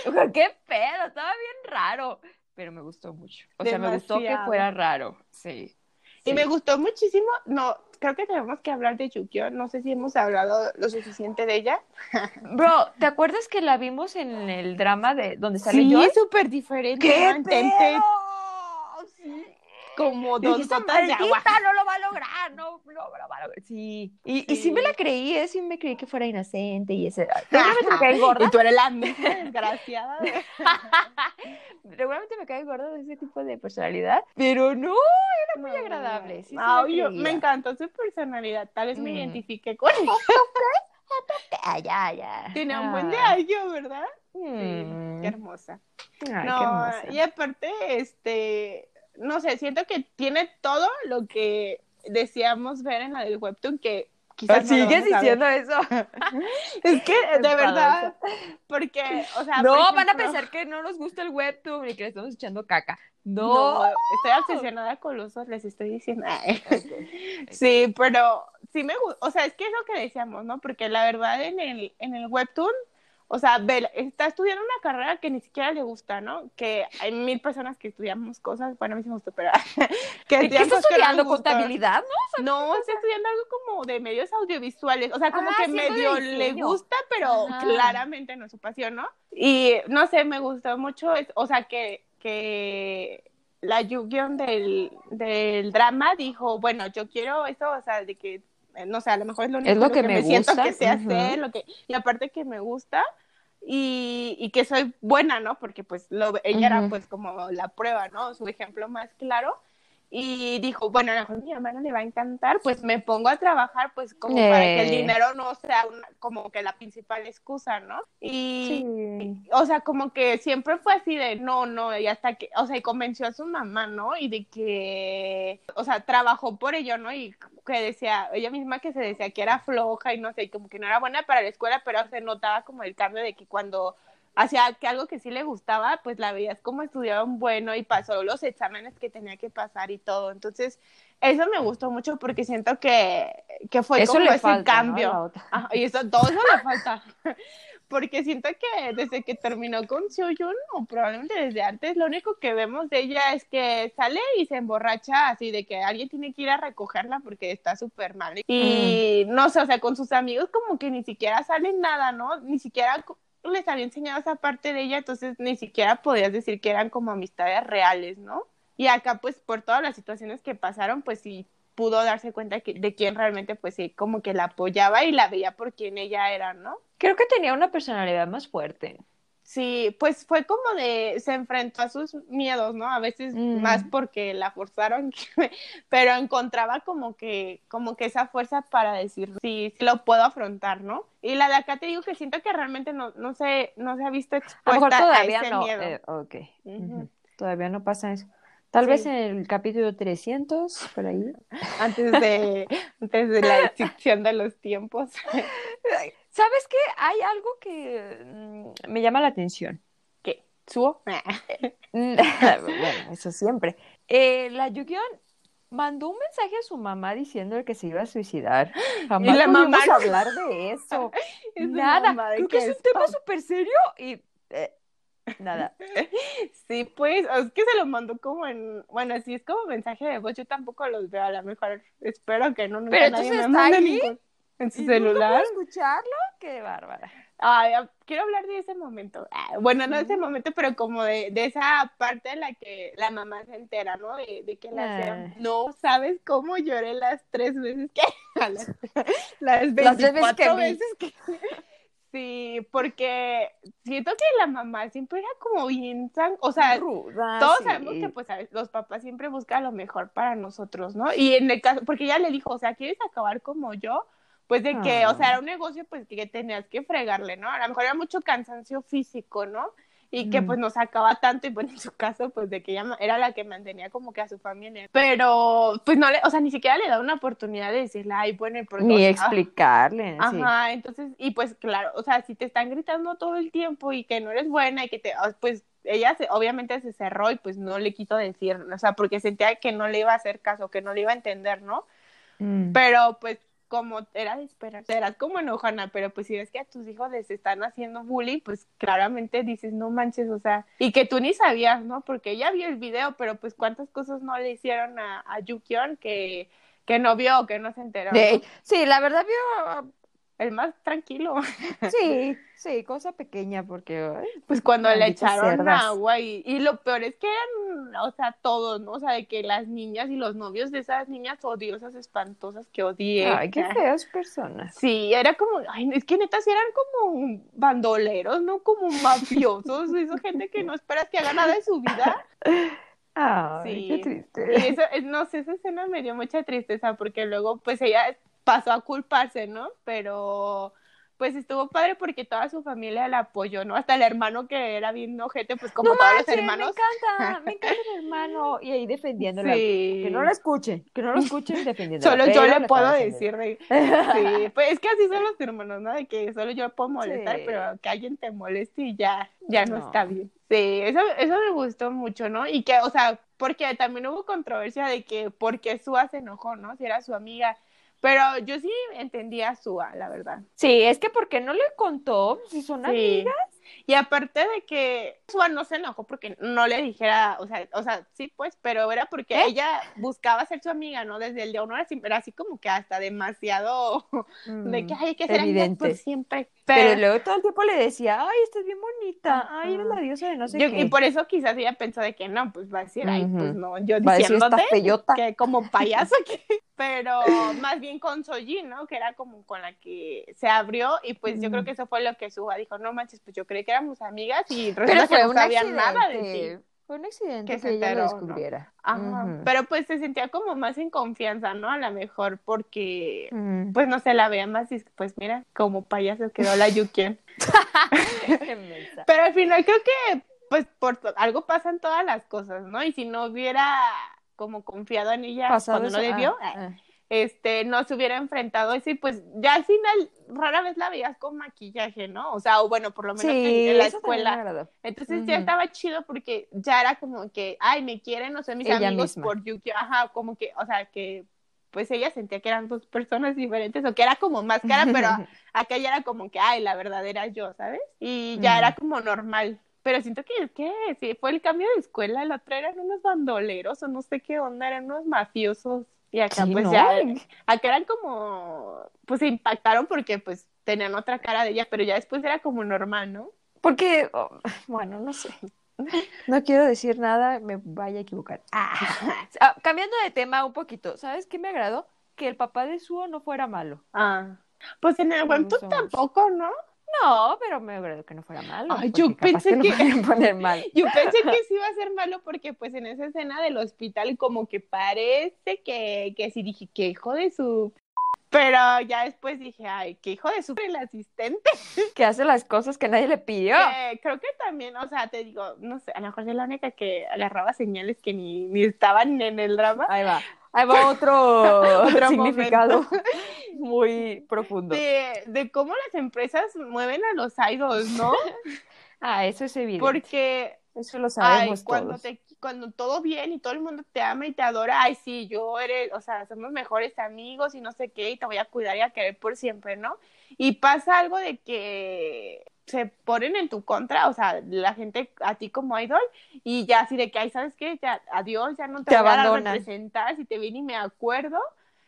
[0.06, 2.20] O sea, qué pedo, estaba bien raro.
[2.56, 3.46] Pero me gustó mucho.
[3.58, 5.18] O sea, me gustó que fuera raro.
[5.32, 5.76] Sí.
[6.24, 6.34] Y Sí.
[6.34, 10.16] me gustó muchísimo, no, creo que tenemos que hablar de Yukion, no sé si hemos
[10.16, 11.80] hablado lo suficiente de ella.
[12.42, 16.06] Bro, ¿te acuerdas que la vimos en el drama de donde sale Sí, Joy?
[16.06, 17.08] es súper diferente.
[17.08, 18.02] ¡Qué pedo!
[19.96, 21.28] Como Yo dos dije, "Esta gotas de agua.
[21.30, 23.52] maldita no lo va a lograr, no, no lo va a lograr.
[23.66, 24.12] Sí.
[24.24, 24.72] Y, y sí Sí.
[24.72, 25.48] me la creí, ¿eh?
[25.48, 27.28] sí me creí que fuera inocente y ese.
[27.50, 28.46] Seguramente me caí gorda.
[28.46, 28.90] Y tú eres la
[29.44, 30.18] desgraciada.
[31.98, 36.44] Seguramente me cae gorda de ese tipo de personalidad, pero no, era muy No, agradable.
[36.44, 39.16] Sí, sí no, me yo- encantó su personalidad, tal vez me Mm.
[39.18, 40.12] identifiqué con ella.
[41.64, 42.48] Ah, ya, ya.
[42.54, 43.32] Tiene un buen de Ah.
[43.32, 44.06] año, ¿verdad?
[44.34, 45.22] Sí, Mm.
[45.22, 45.80] qué hermosa.
[46.00, 47.12] Ay, qué no, hermosa.
[47.12, 53.24] y aparte, este, no sé, siento que tiene todo lo que decíamos ver en la
[53.24, 55.80] del webtoon, que quizás no ¿Sigues diciendo eso?
[56.84, 58.16] Es que, de verdad,
[58.68, 62.04] porque, o sea, No, van a pensar que no nos gusta el webtoon y que
[62.04, 63.00] le estamos echando caca.
[63.24, 63.86] No, No.
[63.88, 66.26] estoy obsesionada con los dos, les estoy diciendo.
[67.50, 70.60] Sí, pero sí me gusta, o sea, es que es lo que decíamos, ¿no?
[70.60, 72.72] Porque la verdad en el, en el webtoon,
[73.28, 76.50] o sea, ve, está estudiando una carrera que ni siquiera le gusta, ¿no?
[76.56, 79.88] Que hay mil personas que estudiamos cosas, bueno, a mí sí me gusta, pero que
[80.28, 81.26] ¿Qué estudian estás cosas que no estudiando?
[81.26, 82.04] ¿Contabilidad,
[82.38, 82.44] no?
[82.44, 86.54] No, está estudiando algo como de medios audiovisuales, o sea, como Ah, que medio le
[86.54, 87.60] gusta, pero Ajá.
[87.62, 89.08] claramente no es su pasión, ¿no?
[89.32, 93.24] Y no sé, me gustó mucho, es- o sea, que, que
[93.62, 98.42] la Yu-Gi-Oh del, del drama dijo, bueno, yo quiero eso, o sea, de que,
[98.88, 100.88] no sé, a lo mejor es lo único Es lo que me siento que sé
[100.88, 103.04] hacer, lo que, y aparte que me gusta.
[103.68, 105.58] Y, y que soy buena, ¿no?
[105.58, 108.36] Porque pues lo, ella era pues como la prueba, ¿no?
[108.36, 109.60] Su ejemplo más claro
[110.18, 113.00] y dijo, bueno, a lo mejor a mi hermana le va a encantar, pues me
[113.00, 114.98] pongo a trabajar, pues como para que el Eh.
[115.00, 118.02] dinero no sea una- como que la principal excusa, ¿no?
[118.22, 118.86] Y,
[119.20, 119.50] Sí.
[119.52, 122.78] o sea, como que siempre fue así de, no, no, y hasta que, o sea,
[122.78, 124.16] y convenció a su mamá, ¿no?
[124.16, 127.12] Y de que, o sea, trabajó por ello, ¿no?
[127.12, 127.36] Y
[127.66, 130.70] que decía, ella misma que se decía que era floja y no sé, y como
[130.70, 133.48] que no era buena para la escuela, pero se notaba como el cambio de que
[133.48, 133.98] cuando
[134.36, 137.84] hacía que algo que sí le gustaba, pues la veías como estudiaba un bueno y
[137.84, 140.32] pasó los exámenes que tenía que pasar y todo.
[140.32, 140.80] Entonces,
[141.22, 143.32] eso me gustó mucho porque siento que,
[143.72, 145.32] que fue Eso como le ese falta, cambio.
[145.72, 147.04] Y eso, todo eso le falta.
[147.88, 152.56] Porque siento que desde que terminó con Seoyun, o probablemente desde antes, lo único que
[152.56, 156.42] vemos de ella es que sale y se emborracha así de que alguien tiene que
[156.42, 158.42] ir a recogerla porque está súper mal.
[158.48, 162.40] Y no sé, o sea, con sus amigos como que ni siquiera salen nada, ¿no?
[162.42, 163.06] Ni siquiera
[163.52, 167.12] les había enseñado esa parte de ella, entonces ni siquiera podías decir que eran como
[167.12, 168.48] amistades reales, ¿no?
[168.78, 172.74] Y acá, pues, por todas las situaciones que pasaron, pues sí pudo darse cuenta que,
[172.74, 176.32] de quién realmente, pues sí, como que la apoyaba y la veía por quien ella
[176.34, 176.78] era, ¿no?
[176.98, 178.98] Creo que tenía una personalidad más fuerte.
[179.48, 182.90] Sí, pues fue como de, se enfrentó a sus miedos, ¿no?
[182.90, 183.62] A veces Mm.
[183.62, 185.12] más porque la forzaron,
[185.90, 190.82] pero encontraba como que, como que esa fuerza para decir, sí, sí lo puedo afrontar,
[190.82, 191.06] ¿no?
[191.22, 194.04] Y la de acá te digo que siento que realmente no, no se, no se
[194.04, 195.60] ha visto A lo mejor expuesta a, todavía ese no.
[195.60, 195.84] miedo.
[195.84, 196.36] eh, ok.
[196.64, 196.86] Ujú.
[196.86, 197.10] Ujú.
[197.38, 198.26] Todavía no pasa eso.
[198.72, 198.90] Tal Sí.
[198.90, 201.34] vez en el capítulo 300, por ahí.
[201.80, 202.68] Antes de,
[203.00, 205.12] antes de la extinción de los tiempos.
[206.36, 206.76] ¿Sabes qué?
[206.98, 209.82] Hay algo que mm, me llama la atención.
[210.22, 210.44] ¿Qué?
[210.68, 211.02] ¿Suo?
[211.94, 212.16] Mm,
[212.66, 213.78] bueno, eso siempre.
[214.10, 215.02] Eh, la Yukion
[215.70, 218.74] mandó un mensaje a su mamá diciendo que se iba a suicidar.
[219.08, 221.10] Jamás Y la mamá no- hablar de eso.
[221.56, 222.12] Es Nada.
[222.32, 224.74] ¿de Creo que es un tema súper serio y eh,
[225.40, 225.74] nada.
[226.68, 230.20] Sí, pues, es que se lo mandó como en, bueno, si es como mensaje de
[230.20, 233.48] voz, yo tampoco los veo, a lo mejor espero que no, nunca Pero nadie me
[233.48, 234.20] mande ahí, ningún-
[234.60, 235.44] en su ¿Y celular.
[235.44, 236.12] puedo escucharlo?
[236.40, 237.12] Qué bárbara.
[237.38, 239.28] Ay, ah, quiero hablar de ese momento.
[239.32, 242.94] Ah, Bueno, no de ese momento, pero como de, de esa parte en la que
[242.98, 244.16] la mamá se entera, ¿no?
[244.16, 245.34] De, de que la Ah.
[245.40, 248.02] No sabes cómo lloré las tres veces que.
[248.36, 248.72] las,
[249.42, 251.14] las Las veces 24 que veces que.
[252.12, 253.52] Sí, porque
[253.84, 257.64] siento que la mamá siempre era como bien san- o sea, Ruda, todos sí.
[257.66, 261.14] sabemos que pues los papás siempre buscan lo mejor para nosotros, ¿no?
[261.14, 264.06] Y en el caso, porque ella le dijo, o sea, ¿quieres acabar como yo?
[264.48, 265.12] Pues de que, Ah.
[265.12, 267.50] o sea, era un negocio pues que tenías que fregarle, ¿no?
[267.50, 269.66] A lo mejor era mucho cansancio físico, ¿no?
[270.12, 270.46] Y que Mm.
[270.46, 273.34] pues nos sacaba tanto y pues en su caso pues de que ella era la
[273.34, 274.88] que mantenía como que a su familia.
[274.92, 278.34] Pero pues no le, o sea, ni siquiera le da una oportunidad de decirle, ay,
[278.34, 278.86] bueno, ¿y por qué?".
[278.86, 280.12] Ni Ah, explicarle.
[280.32, 280.40] sí.
[280.42, 284.04] Ajá, entonces, y pues claro, o sea, si te están gritando todo el tiempo y
[284.04, 287.36] que no eres buena y que te, ah, pues ella se, obviamente se cerró y
[287.38, 290.40] pues no le quiso decir, o sea, porque sentía que no le iba a hacer
[290.40, 291.86] caso, que no le iba a entender, ¿no?
[292.40, 292.72] Mm.
[292.74, 296.66] Pero pues como era de esperar, serás como enojona, pero pues si ves que a
[296.66, 301.06] tus hijos les están haciendo bullying, pues claramente dices, no manches, o sea, y que
[301.06, 302.02] tú ni sabías, ¿no?
[302.02, 305.98] Porque ella vio el video, pero pues cuántas cosas no le hicieron a, a Yukion
[305.98, 306.50] que,
[306.86, 308.12] que no vio que no se enteró.
[308.12, 309.92] De- sí, la verdad vio.
[310.38, 311.36] El más tranquilo.
[311.90, 313.98] Sí, sí, cosa pequeña porque.
[314.00, 315.84] ay, Pues cuando le echaron cerdas.
[315.86, 318.92] agua y, y lo peor es que eran, o sea, todos, ¿no?
[318.92, 322.84] O sea, de que las niñas y los novios de esas niñas odiosas, espantosas que
[322.84, 323.28] odié.
[323.28, 324.76] Ay, qué feas personas.
[324.76, 328.60] Sí, era como, ay, es que neta sí eran como bandoleros, ¿no?
[328.60, 332.26] Como mafiosos, esa gente que no esperas que haga nada de su vida.
[333.18, 333.88] Ay, Sí.
[333.88, 334.68] qué Y triste.
[334.70, 338.72] eso, es- no sé, esa escena me dio mucha tristeza porque luego pues ella pasó
[338.72, 339.70] a culparse, ¿no?
[339.84, 340.74] Pero
[341.18, 343.78] pues estuvo padre porque toda su familia la apoyó, ¿no?
[343.78, 346.76] Hasta el hermano que era bien ojete, pues como No todos manches, los hermanos.
[346.76, 348.60] Me encanta, me encanta el hermano.
[348.62, 349.54] Y ahí defendiéndola.
[349.54, 350.02] Sí.
[350.04, 352.26] Que no lo escuchen, que no lo escuchen defendiéndola.
[352.26, 353.58] Solo yo le puedo decir de...
[353.58, 355.94] Sí, pues es que así son los hermanos, ¿no?
[355.94, 357.44] De que solo yo puedo molestar, Sí.
[357.46, 359.86] pero que alguien te moleste y ya, ya no, No.
[359.86, 360.32] está bien.
[360.50, 362.46] Sí, eso, eso me gustó mucho, ¿no?
[362.48, 366.56] Y que, o sea, porque también hubo controversia de que por qué Sua se enojó,
[366.58, 366.76] ¿no?
[366.76, 367.58] Si era su amiga.
[368.02, 370.42] Pero yo sí entendía a Sua, la verdad.
[370.56, 372.40] Sí, es que ¿por qué no le contó?
[372.50, 372.90] Si son Sí.
[372.90, 373.36] amigas.
[373.88, 377.82] Y aparte de que Sua no se enojó porque no le dijera, o sea, o
[377.84, 379.44] sea, sí, pues, pero era porque ¿Eh?
[379.48, 381.18] ella buscaba ser su amiga, ¿no?
[381.20, 384.08] Desde el día uno era, así- era así como que hasta demasiado
[384.64, 386.50] de que ay, hay que ser amigas Mm, por siempre.
[386.66, 390.00] Pero, Pero, luego todo el tiempo le decía, ay, estás bien bonita, ay, eres la
[390.02, 390.80] diosa de no sé yo- qué.
[390.80, 393.54] y por eso quizás ella pensó de que no, pues va a decir, ay, pues
[393.54, 394.64] no, yo Va diciéndote
[395.16, 396.42] que como payaso que
[396.76, 397.22] pero
[397.62, 398.88] más bien con Soji, ¿no?
[398.88, 402.02] Que era como con la que se abrió y pues yo creo que eso fue
[402.02, 405.18] lo que Suga dijo, no manches, pues yo creí que éramos amigas y Pero resulta
[405.18, 406.66] que no sabía nada de ti.
[406.88, 408.26] Fue un accidente Que que, se ella lo enteró, ¿no?
[408.28, 408.74] descubriera.
[408.84, 411.70] Ajá, pero pues se sentía como más en confianza, ¿no?
[411.70, 413.72] A lo mejor porque, Mm.
[413.74, 417.18] pues no se la veía más y pues mira, como payaso quedó la Yukien.
[419.08, 422.84] Pero al final creo que, pues por algo pasan todas las cosas, ¿no?
[422.84, 423.76] Y si no hubiera
[424.36, 426.70] como confiado en ella Pasado cuando no debió, ah, ah.
[427.10, 431.18] Este, no se hubiera enfrentado eso y pues ya al final rara vez la veías
[431.18, 432.34] con maquillaje, ¿no?
[432.34, 434.68] O sea, o bueno, por lo menos en- Sí, en, la escuela.
[434.84, 438.68] Entonces ya estaba chido porque ya era como que, ay, me quieren, no sé, mis
[438.68, 439.24] Ella amigos misma.
[439.24, 441.26] por Yuki, ajá, como que, o sea, que
[441.72, 445.10] pues ella sentía que eran dos personas diferentes o que era como máscara, pero
[445.54, 447.82] acá ya era como que, ay, la verdadera yo, ¿sabes?
[448.00, 449.60] Y ya era como normal.
[449.84, 450.72] Pero siento que, ¿qué?
[451.00, 454.40] Sí, fue el cambio de escuela, la otra eran unos bandoleros o no sé qué
[454.40, 455.86] onda, eran unos mafiosos.
[456.16, 456.72] Y acá Sí, pues ¿no?
[456.72, 456.98] ya,
[457.46, 461.96] acá eran como, pues se impactaron porque pues tenían otra cara de ella, pero ya
[461.96, 463.32] después era como normal, ¿no?
[463.60, 464.30] Porque, oh,
[464.68, 465.30] bueno, no sé.
[466.28, 468.42] No quiero decir nada, me vaya a equivocar.
[469.42, 471.86] Ah, cambiando de tema un poquito, ¿sabes qué me agradó?
[472.16, 473.84] Que el papá de Suo no fuera malo.
[473.92, 474.38] Ah,
[474.80, 476.50] pues en el webtoon tampoco, ¿no?
[477.04, 478.74] No, pero me agradó que no fuera malo.
[478.78, 480.64] Ay, yo pensé que- podían poner mal.
[480.74, 484.18] Yo pensé que sí iba a ser malo porque pues en esa escena del hospital
[484.18, 487.74] como que parece que, que sí dije que hijo de su...
[488.30, 488.58] Pero
[488.88, 490.56] ya después dije, ay, que hijo de su...
[490.62, 491.50] El asistente.
[491.96, 493.56] Que hace las cosas que nadie le pidió.
[493.56, 496.44] Que creo que también, o sea, te digo, no sé, a lo mejor soy la
[496.44, 499.86] única que agarraba señales que ni, ni estaban en el drama.
[499.90, 500.22] Ahí va.
[500.56, 501.14] Ahí va otro,
[501.84, 502.88] Otro significado
[503.60, 504.76] muy profundo.
[504.76, 508.14] De, de cómo las empresas mueven a los idols, ¿no?
[509.00, 509.84] Ah, eso es evidente.
[509.84, 512.02] Porque eso lo Ay, sabemos cuando todos.
[512.02, 515.28] te, cuando todo bien y todo el mundo te ama y te adora, ay, sí,
[515.28, 518.46] yo eres, o sea, somos mejores amigos y no sé qué, y te voy a
[518.46, 519.98] cuidar y a querer por siempre, ¿no?
[520.38, 525.36] Y pasa algo de que se ponen en tu contra, o sea, la gente a
[525.36, 526.02] ti como idol,
[526.44, 527.78] y ya así de que, ay, ¿sabes qué?
[527.82, 531.38] Ya, adiós, ya no te, Te voy a representar, si te vi ni me acuerdo.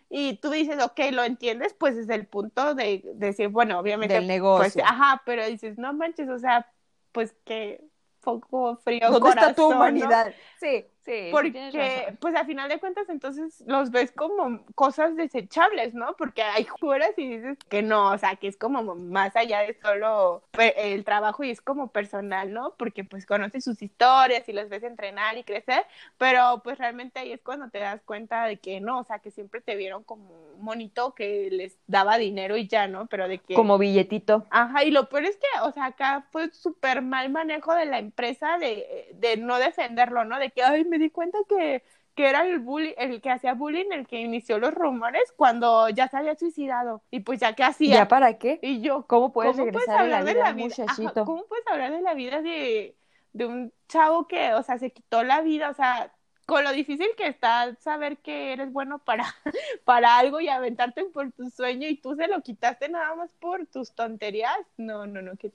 [0.09, 4.13] Y tú dices, ok, lo entiendes, pues es el punto de, de decir, bueno, obviamente,
[4.13, 4.81] Del negocio.
[4.81, 6.65] pues, ajá, pero dices, no manches, o sea,
[7.11, 7.83] pues que
[8.21, 9.75] poco frío ¿Dónde está tu corazón, ¿no?
[9.77, 10.33] humanidad?
[10.59, 16.15] Sí, sí, Porque, pues a final de cuentas, entonces los ves como cosas desechables, ¿no?
[16.17, 19.73] Porque hay juras y dices que no, o sea, que es como más allá de
[19.81, 22.75] solo pe- el trabajo y es como personal, ¿no?
[22.77, 25.83] Porque pues conoces sus historias y los ves entrenar y crecer,
[26.17, 29.31] pero pues realmente ahí es cuando te das cuenta de que no, o sea, que
[29.31, 33.07] siempre te vieron como un monito que les daba dinero y ya, ¿no?
[33.07, 33.53] Pero de que...
[33.53, 34.45] Como billetito.
[34.49, 37.99] Ajá, y lo peor es que, o sea, acá fue súper mal manejo de la
[37.99, 40.39] empresa de, de no defenderlo, ¿no?
[40.39, 41.83] De que, ay, me di cuenta que,
[42.15, 46.07] que era el bully, el que hacía bullying, el que inició los rumores cuando ya
[46.07, 47.03] se había suicidado.
[47.11, 47.95] Y pues ya, ¿qué hacía?
[47.95, 48.59] ¿Ya para qué?
[48.61, 50.83] Y yo, ¿Cómo puedes ¿cómo puedes la hablar de la vida?
[50.85, 51.25] Ajá, muchachito?
[51.25, 52.97] ¿cómo puedes hablar de la vida de,
[53.33, 55.69] de un chavo que, o sea, se quitó la vida?
[55.69, 56.11] O sea,
[56.47, 59.25] con lo difícil que está saber que eres bueno para,
[59.85, 63.67] para algo y aventarte por tu sueño y tú se lo quitaste nada más por
[63.67, 64.57] tus tonterías.
[64.77, 65.51] No, no, no, qué,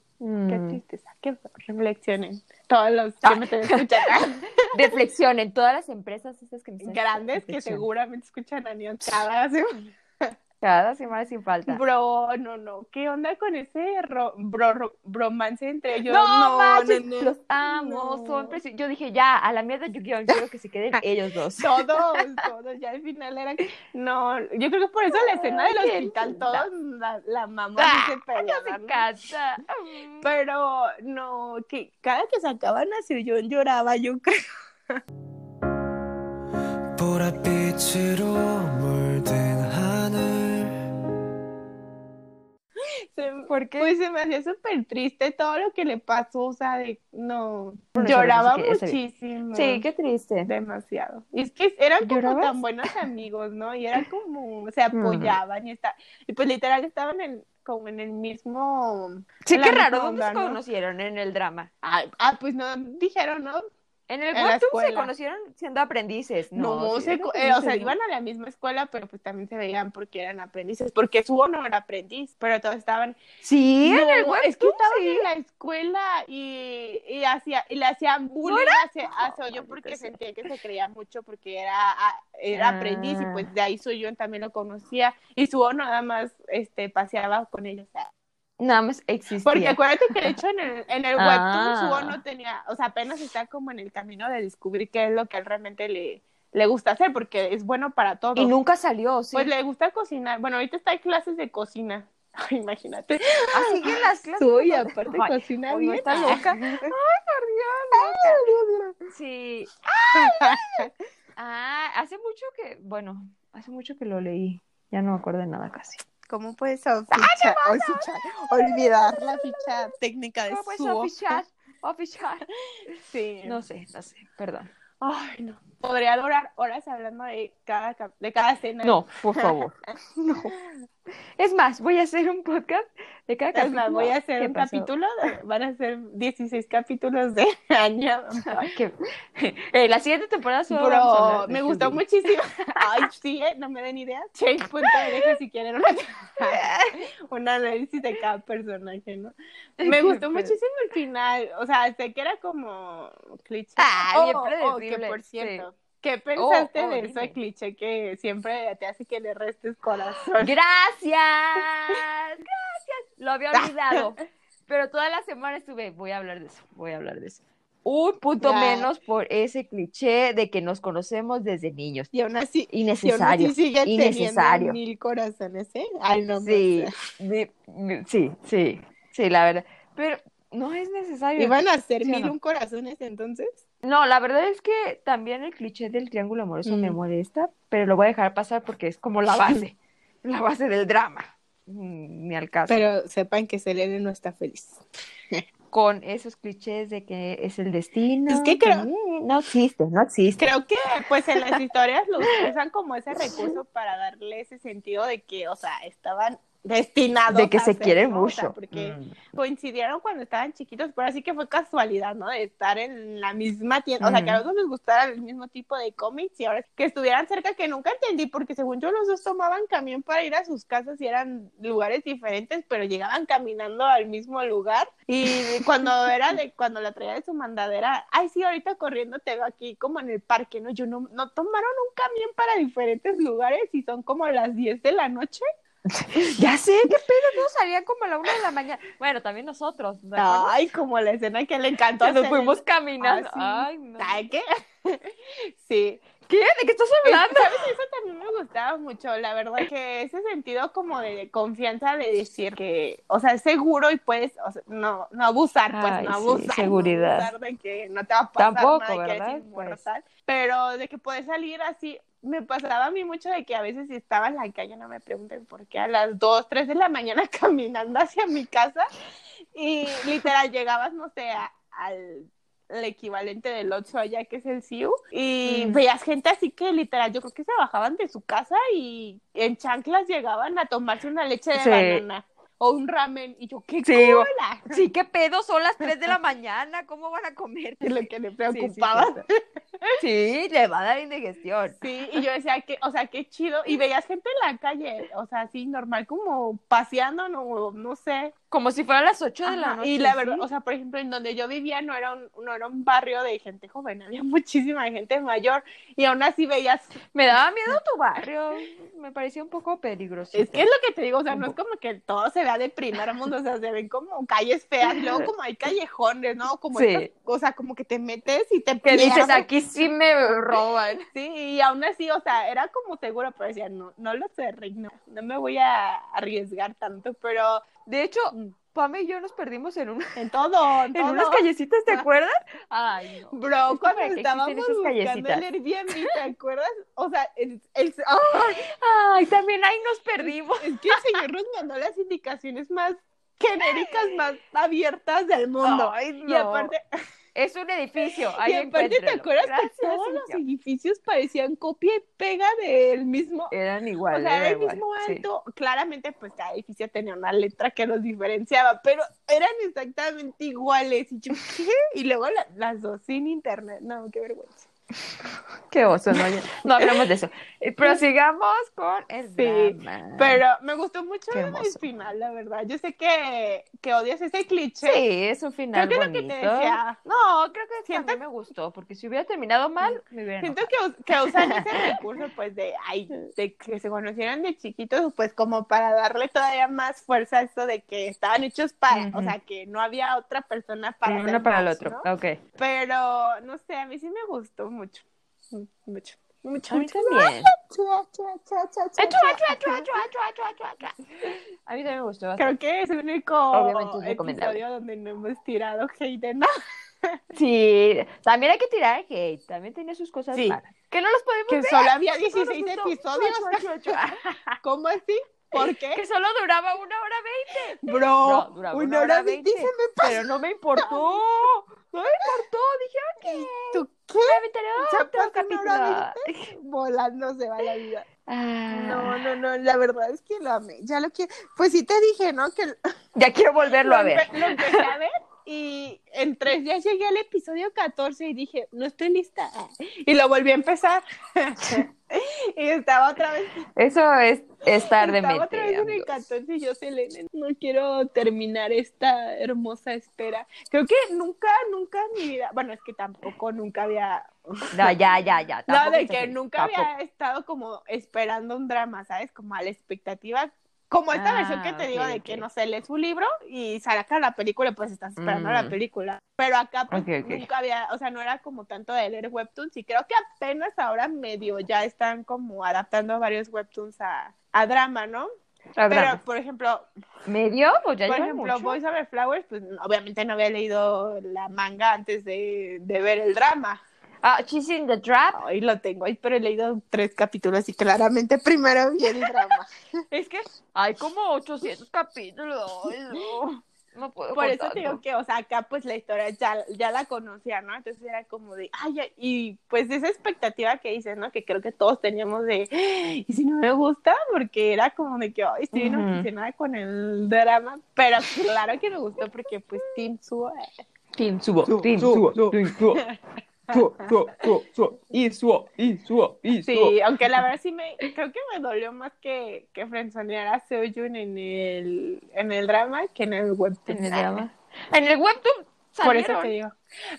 [0.47, 0.67] qué Mm.
[0.69, 1.35] tristeza, que
[1.67, 3.35] reflexionen todos los que Ah.
[3.35, 3.95] me estén escuchando,
[4.77, 9.91] Reflexionen, todas las empresas esas que me grandes que seguramente escuchan a Neon cada semana.
[10.63, 11.75] Cada semana sin falta.
[11.75, 16.13] Bro, no, no, ¿qué onda con ese ro- bro, ro- bromance entre ellos?
[16.13, 17.21] No, manches, no, no.
[17.21, 17.89] los amo,
[18.25, 18.25] No.
[18.25, 21.57] son Yo dije, ya, a la mierda Yu-Gi-Oh, quiero que se queden ellos dos.
[21.57, 21.85] Todos,
[22.47, 23.55] todos, ya al final era.
[23.91, 28.05] No, yo creo que por eso la escena del hospital, todos la, la mamá Ah,
[28.07, 28.87] se peleaban, se ¿no?
[28.87, 29.57] casa.
[30.21, 34.39] Pero no, que cada que sacaban a yo lloraba, yo creo.
[43.15, 43.79] Se- ¿Por qué?
[43.79, 47.73] Pues se me hacía súper triste todo lo que le pasó, o sea, de no,
[47.93, 49.55] Bueno, lloraba muchísimo.
[49.55, 50.45] Sí, qué triste.
[50.45, 51.23] Demasiado.
[51.31, 52.45] Y es que eran como ¿Llorabas?
[52.45, 53.75] tan buenos amigos, ¿no?
[53.75, 55.95] Y era como, se apoyaban y está,
[56.27, 59.09] y pues literal estaban en, como en el mismo.
[59.45, 61.71] Sí, qué raro, ¿dónde se conocieron en el drama?
[61.81, 63.53] Ah, ah, pues no dijeron, ¿no?
[64.09, 66.51] En el En webtoon se conocieron siendo aprendices.
[66.51, 67.81] No, No, sí se eh, o sea, ¿no?
[67.81, 71.47] iban a la misma escuela, pero pues también se veían porque eran aprendices, porque Subo
[71.47, 74.49] no era aprendiz, pero todos estaban Sí, en el No, webtoon.
[74.49, 75.07] es que estaban sí.
[75.09, 80.33] en la escuela y, y, hacía, y le hacían bullying hacia, hacia yo porque sentía
[80.33, 83.29] que se creía mucho porque era, a- era aprendiz y Ah.
[83.31, 87.65] pues de ahí soy yo también lo conocía y Subo nada más este paseaba con
[87.65, 87.87] ellos.
[87.87, 88.11] o sea,
[88.63, 89.43] Nada más existía.
[89.43, 91.27] Porque acuérdate que de hecho en el, en el Ah.
[91.27, 95.05] webtoon Subo no tenía, o sea, apenas está como en el camino de descubrir qué
[95.07, 98.41] es lo que él realmente le, le gusta hacer porque es bueno para todo.
[98.41, 99.35] Y nunca salió, sí.
[99.35, 100.39] Pues le gusta cocinar.
[100.39, 102.05] Bueno, ahorita está en clases de cocina.
[102.33, 103.19] Ay, imagínate.
[103.55, 104.47] Así que las clases.
[104.47, 105.95] Soy aparte Ay, cocina bien.
[105.95, 106.51] está loca.
[106.53, 109.05] Ay, por Dios, loca.
[109.17, 109.67] Sí.
[111.35, 114.61] Ah, hace mucho que, bueno, hace mucho que lo leí.
[114.91, 115.97] Ya no me acuerdo de nada casi.
[116.27, 117.55] ¿Cómo puedes fichar,
[118.51, 120.99] olvidar la ficha técnica de ¿Cómo puedes Subo?
[120.99, 121.45] oficiar?
[121.81, 122.47] Oficiar.
[123.11, 123.41] Sí.
[123.45, 124.71] No sé, no sé, perdón.
[124.99, 125.59] Ay, no.
[125.83, 128.85] Podría durar horas hablando de cada, de cada escena.
[128.85, 129.73] No, por favor.
[130.15, 130.41] No.
[131.37, 132.87] Es más, voy a hacer un podcast
[133.27, 133.81] de cada Es capítulo.
[133.81, 134.77] más, voy a hacer un pasó.
[134.77, 138.23] capítulo, de- van a ser 16 capítulos de año.
[139.73, 142.41] Eh, la siguiente temporada solo vamos a de me gustó muchísimo.
[142.75, 143.55] Ay, sí, ¿eh?
[143.57, 144.21] no me den idea.
[144.33, 145.87] Change.org si quieren una,
[147.29, 149.33] un análisis de cada personaje, ¿no?
[149.77, 151.49] Me gustó muchísimo el final.
[151.59, 153.09] O sea, sé que era como
[153.43, 153.73] cliché.
[153.75, 155.39] Ah, bien Oh, oh, que por sí.
[156.03, 157.09] ¿Qué pensaste oh, de dime.
[157.09, 160.45] ese cliché que siempre te hace que le restes corazón?
[160.45, 161.01] Gracias.
[161.01, 162.39] Gracias.
[163.17, 164.15] Lo había olvidado.
[164.67, 167.43] Pero toda la semana estuve, voy a hablar de eso, voy a hablar de eso.
[167.85, 168.59] Un punto Ya.
[168.59, 172.07] menos por ese cliché de que nos conocemos desde niños.
[172.13, 173.47] Y aún así, y aún Innecesario.
[173.49, 174.71] así sigue innecesario.
[174.71, 175.85] teniendo mil corazones, ¿eh?
[175.99, 176.85] Ay, no, Sí,
[177.19, 177.51] de-
[178.07, 178.79] sí, sí,
[179.11, 179.65] sí, la verdad.
[179.97, 180.17] Pero
[180.51, 181.43] no es necesario.
[181.43, 182.31] ¿Iban a ser ¿Sí o mil no?
[182.33, 183.49] un corazones entonces?
[183.83, 186.95] No, la verdad es que también el cliché del triángulo amoroso me Mm.
[186.95, 189.75] molesta, pero lo voy a dejar pasar porque es como la base,
[190.23, 191.37] la base del drama.
[191.65, 192.73] Mm, Ni al caso.
[192.73, 194.69] Pero sepan que Selene no está feliz.
[195.69, 198.31] Con esos clichés de que es el destino.
[198.33, 200.45] Es que creo- eh, no existe, no existe.
[200.45, 200.75] Creo que
[201.09, 202.19] pues en las historias lo
[202.49, 207.49] usan como ese recurso para darle ese sentido de que, o sea, estaban destinados de
[207.49, 208.53] que a se quieren mucho.
[208.53, 209.35] porque Mm.
[209.35, 212.29] coincidieron cuando estaban chiquitos, pero así que fue casualidad, ¿no?
[212.29, 214.45] De estar en la misma tienda, o sea, que a Ujú.
[214.45, 217.67] los dos les gustara el mismo tipo de cómics y ahora que estuvieran cerca, que
[217.67, 221.07] nunca entendí, porque según yo los dos tomaban camión para ir a sus casas y
[221.07, 226.91] eran lugares diferentes, pero llegaban caminando al mismo lugar y cuando era de, cuando la
[226.93, 230.61] traía de su mandadera, ay, sí, ahorita corriendo te veo aquí como en el parque,
[230.61, 230.69] ¿no?
[230.71, 234.91] Yo no, no tomaron un camión para diferentes lugares y son como las 10 de
[234.93, 235.41] la noche.
[236.39, 238.79] Ya sé, qué pedo, no salía como a la una de la mañana.
[238.99, 240.47] Bueno, también nosotros, ¿de acuerdo?
[240.49, 242.05] Ay, como la escena que le encantó.
[242.05, 243.29] Que nos fuimos caminando.
[243.33, 243.99] Ah, Ay, no.
[243.99, 244.41] ¿Sabe qué?
[245.67, 245.99] sí.
[246.27, 246.37] ¿Qué?
[246.37, 247.35] ¿De qué estás hablando?
[247.35, 247.59] ¿Sabes?
[247.67, 252.55] Eso también me gustaba mucho, la verdad, que ese sentido como de confianza de decir
[252.55, 256.11] que, o sea, es seguro y puedes, o sea, no, no abusar, pues, Ay, no
[256.37, 256.55] sí, abusar.
[256.55, 257.17] seguridad.
[257.19, 259.29] No abusar de que no te va a pasar Tampoco, nada, que ¿verdad?
[259.29, 259.67] eres Pues.
[259.67, 261.99] inmortal, pero de que puedes salir así.
[262.23, 264.87] Me pasaba a mí mucho de que a veces si estaba en la calle, no
[264.87, 268.85] me pregunten por qué, a las 2, 3 de la mañana caminando hacia mi casa
[269.53, 272.29] y literal llegabas, no sé, a- al
[272.69, 275.73] el equivalente del Oxxo allá que es el CIU y Mm.
[275.73, 279.57] veías gente así que literal yo creo que se bajaban de su casa y en
[279.57, 281.69] chanclas llegaban a tomarse una leche de Sí.
[281.69, 282.25] banana
[282.57, 286.07] o un ramen y yo qué Sí, cola Sí, qué pedo, son las 3 de
[286.07, 287.77] la mañana, ¿cómo van a comer?
[287.79, 289.05] es lo que le Sí, sí, preocupaba.
[290.01, 291.73] Sí, le va a dar indigestión.
[291.81, 293.61] Sí, y yo decía que, o sea, qué chido.
[293.65, 298.33] Y veías gente en la calle, o sea, así normal, como paseando, no, no sé.
[298.53, 299.89] Como si fueran las 8 de la noche.
[299.89, 300.41] Y la verdad, ¿sí?
[300.43, 303.23] o sea, por ejemplo, en donde yo vivía no era un, no era un barrio
[303.23, 305.63] de gente joven, había muchísima gente mayor.
[305.95, 308.51] Y aún así veías, Me daba miedo tu barrio.
[308.99, 310.37] Me parecía un poco peligroso.
[310.37, 312.43] es que es lo que te digo, o sea, no es como que todo se
[312.43, 316.35] vea de primer mundo, o sea, se ven como calles feas, luego como hay callejones,
[316.35, 316.57] ¿no?
[316.57, 316.85] Como Sí.
[316.85, 320.99] estas- o sea, como que te metes y te Que dices, aquí sí me roban.
[321.13, 324.51] Sí, y aún así, o sea, era como seguro, pero decía, no, no lo sé,
[324.51, 329.19] Rick, no, no me voy a arriesgar tanto, pero De hecho, mm, Pame y yo
[329.19, 331.11] nos perdimos en, un- en todo, en en todo.
[331.11, 332.33] unas callecitas, ¿te acuerdas?
[332.69, 333.29] Ay, no.
[333.39, 335.37] Bro, Es cuando estábamos buscando callecitas.
[335.37, 336.71] el Airbnb, ¿te acuerdas?
[336.95, 338.55] O sea, el, el- ¡ay!
[339.13, 340.57] Ay, también ahí nos perdimos.
[340.63, 342.95] es que el señor nos mandó las indicaciones más
[343.39, 345.91] genéricas, más abiertas del mundo.
[345.93, 346.37] Ay, Y no.
[346.37, 346.81] aparte,
[347.33, 348.29] Es un edificio.
[348.47, 353.05] Y Ahí aparte, ¿te acuerdas Gracias, que todos los edificios parecían copia y pega del
[353.05, 353.47] mismo?
[353.51, 354.21] Eran O igual.
[354.23, 355.11] sea, era era el igual, mismo sí.
[355.13, 355.43] alto.
[355.55, 361.11] Claramente, pues cada edificio tenía una letra que los diferenciaba, pero eran exactamente iguales.
[361.11, 361.67] Y yo, ¿qué?
[361.95, 363.79] Y luego la- las dos sin internet.
[363.81, 364.69] No, qué vergüenza.
[365.71, 366.23] Qué oso, no,
[366.65, 367.29] no hablamos de eso.
[367.59, 370.15] Eh, Prosigamos con el Sí, drama.
[370.19, 372.61] Pero me gustó mucho el final, la verdad.
[372.67, 374.87] Yo sé que, que odias ese cliché.
[374.93, 376.35] Sí, es un final Creo que es lo que bonito.
[376.41, 376.99] te decía.
[377.05, 380.61] No, creo que Siento- también me gustó, porque si hubiera terminado mal, me hubiera Siento
[380.61, 380.95] enojado.
[380.97, 385.33] que, que usan ese recurso, pues, de, ay, de que se conocieran de chiquitos, pues,
[385.33, 389.39] como para darle todavía más fuerza a eso de que estaban hechos para, o sea,
[389.39, 391.99] que no había otra persona para Uno para el otro.
[392.05, 392.13] ¿no?
[392.13, 392.25] Ok.
[392.59, 394.82] Pero, no sé, a mí sí me gustó mucho.
[395.85, 396.17] Mucho.
[396.43, 396.99] Mucho, A mí mucho.
[397.09, 397.43] también.
[401.65, 402.43] A mí también me gustó bastante.
[402.43, 406.53] Creo que es el único Obviamente es episodio donde no hemos tirado hate de nada.
[407.37, 409.45] Sí, también hay que tirar hate.
[409.45, 410.47] También tenía sus cosas Sí.
[410.49, 410.63] malas.
[410.89, 411.65] Que no los podemos Que ver.
[411.69, 413.39] solo había Solo 16 son- episodios.
[414.61, 415.19] ¿Cómo así?
[415.49, 415.91] ¿Por qué?
[415.95, 417.79] Que solo duraba una hora veinte.
[417.81, 420.09] Bro, No, duraba una hora veinte se me pasó.
[420.09, 420.85] Pero no me importó.
[421.91, 422.57] No me importó.
[422.87, 422.97] Dije,
[423.43, 423.47] ok.
[423.73, 424.19] ¿Tú qué?
[425.01, 425.71] Otro capítulo.
[426.61, 428.05] Volando se va la vida.
[428.27, 430.77] Ah, No, no, no, la verdad es que lo amé.
[430.83, 431.33] Ya lo quiero.
[431.57, 432.49] Pues sí te dije, ¿no?
[432.51, 432.75] Que
[433.15, 434.29] Ya quiero volverlo lo, a ver.
[434.33, 435.11] lo empecé a ver
[435.45, 439.49] y en tres días llegué al episodio 14 y dije, no estoy lista.
[440.05, 441.03] Y lo volví a empezar.
[442.55, 446.05] y estaba otra vez Eso es estar de Estaba otra vez en el mente.
[446.05, 450.47] 14 y yo, Selene, no quiero terminar esta hermosa espera.
[450.69, 454.25] Creo que nunca, nunca en mi vida, bueno, es que tampoco nunca había,
[454.77, 455.63] No, ya, ya, ya.
[455.67, 456.81] no, de que nunca tampoco.
[456.81, 459.31] había estado como esperando un drama, ¿sabes?
[459.31, 460.51] Como a la expectativa.
[460.93, 463.79] Como esta Ah, versión que te digo de que, no sé, lees un libro y
[463.79, 465.69] saca la película y pues estás esperando la Mm.
[465.69, 466.19] película.
[466.35, 469.83] Pero acá pues nunca había, o sea, no era como tanto de leer webtoons y
[469.83, 475.27] creo que apenas ahora medio ya están como adaptando varios webtoons a, a drama, ¿no?
[475.75, 476.85] A Pero, por ejemplo,
[477.25, 477.71] ¿Medio?
[477.83, 478.63] Pues ya por ejemplo, mucho.
[478.63, 483.33] Boys Over Flowers, pues obviamente no había leído la manga antes de, de ver el
[483.33, 483.81] drama.
[484.25, 485.45] Ah, She's in the Trap.
[485.47, 489.67] Ahí lo tengo, ahí, pero he leído tres capítulos y claramente primero vi el drama.
[490.09, 490.39] Es que
[490.73, 492.71] hay como 800 capítulos.
[492.89, 493.63] Ay, no.
[493.95, 496.89] No puedo Por eso te digo que, o sea, acá pues la historia ya, ya
[496.89, 497.75] la conocía, ¿no?
[497.75, 501.31] Entonces era como de, ay, ay, y pues esa expectativa que dices, ¿no?
[501.31, 505.19] Que creo que todos teníamos de, "Ay, y si no me gusta, porque era como
[505.19, 509.59] de que, ay, estoy bien obsesionada con el drama, pero claro que me gustó porque
[509.59, 509.81] pues
[510.21, 512.95] Suo, eh, Team Subo, Subo, Team subo, Subo, Team Subo.
[513.71, 514.99] Subo, subo, subo, subo.
[515.09, 516.89] Y subo, y subo, y subo.
[516.89, 520.59] Sí, aunque la verdad sí me, creo que me dolió más que, que frenzonear a
[520.59, 523.97] Seoyun en el, en el drama que en el webtoon.
[523.97, 524.53] En el drama.
[524.93, 525.65] En el webtoon
[526.03, 526.71] Por eso te digo.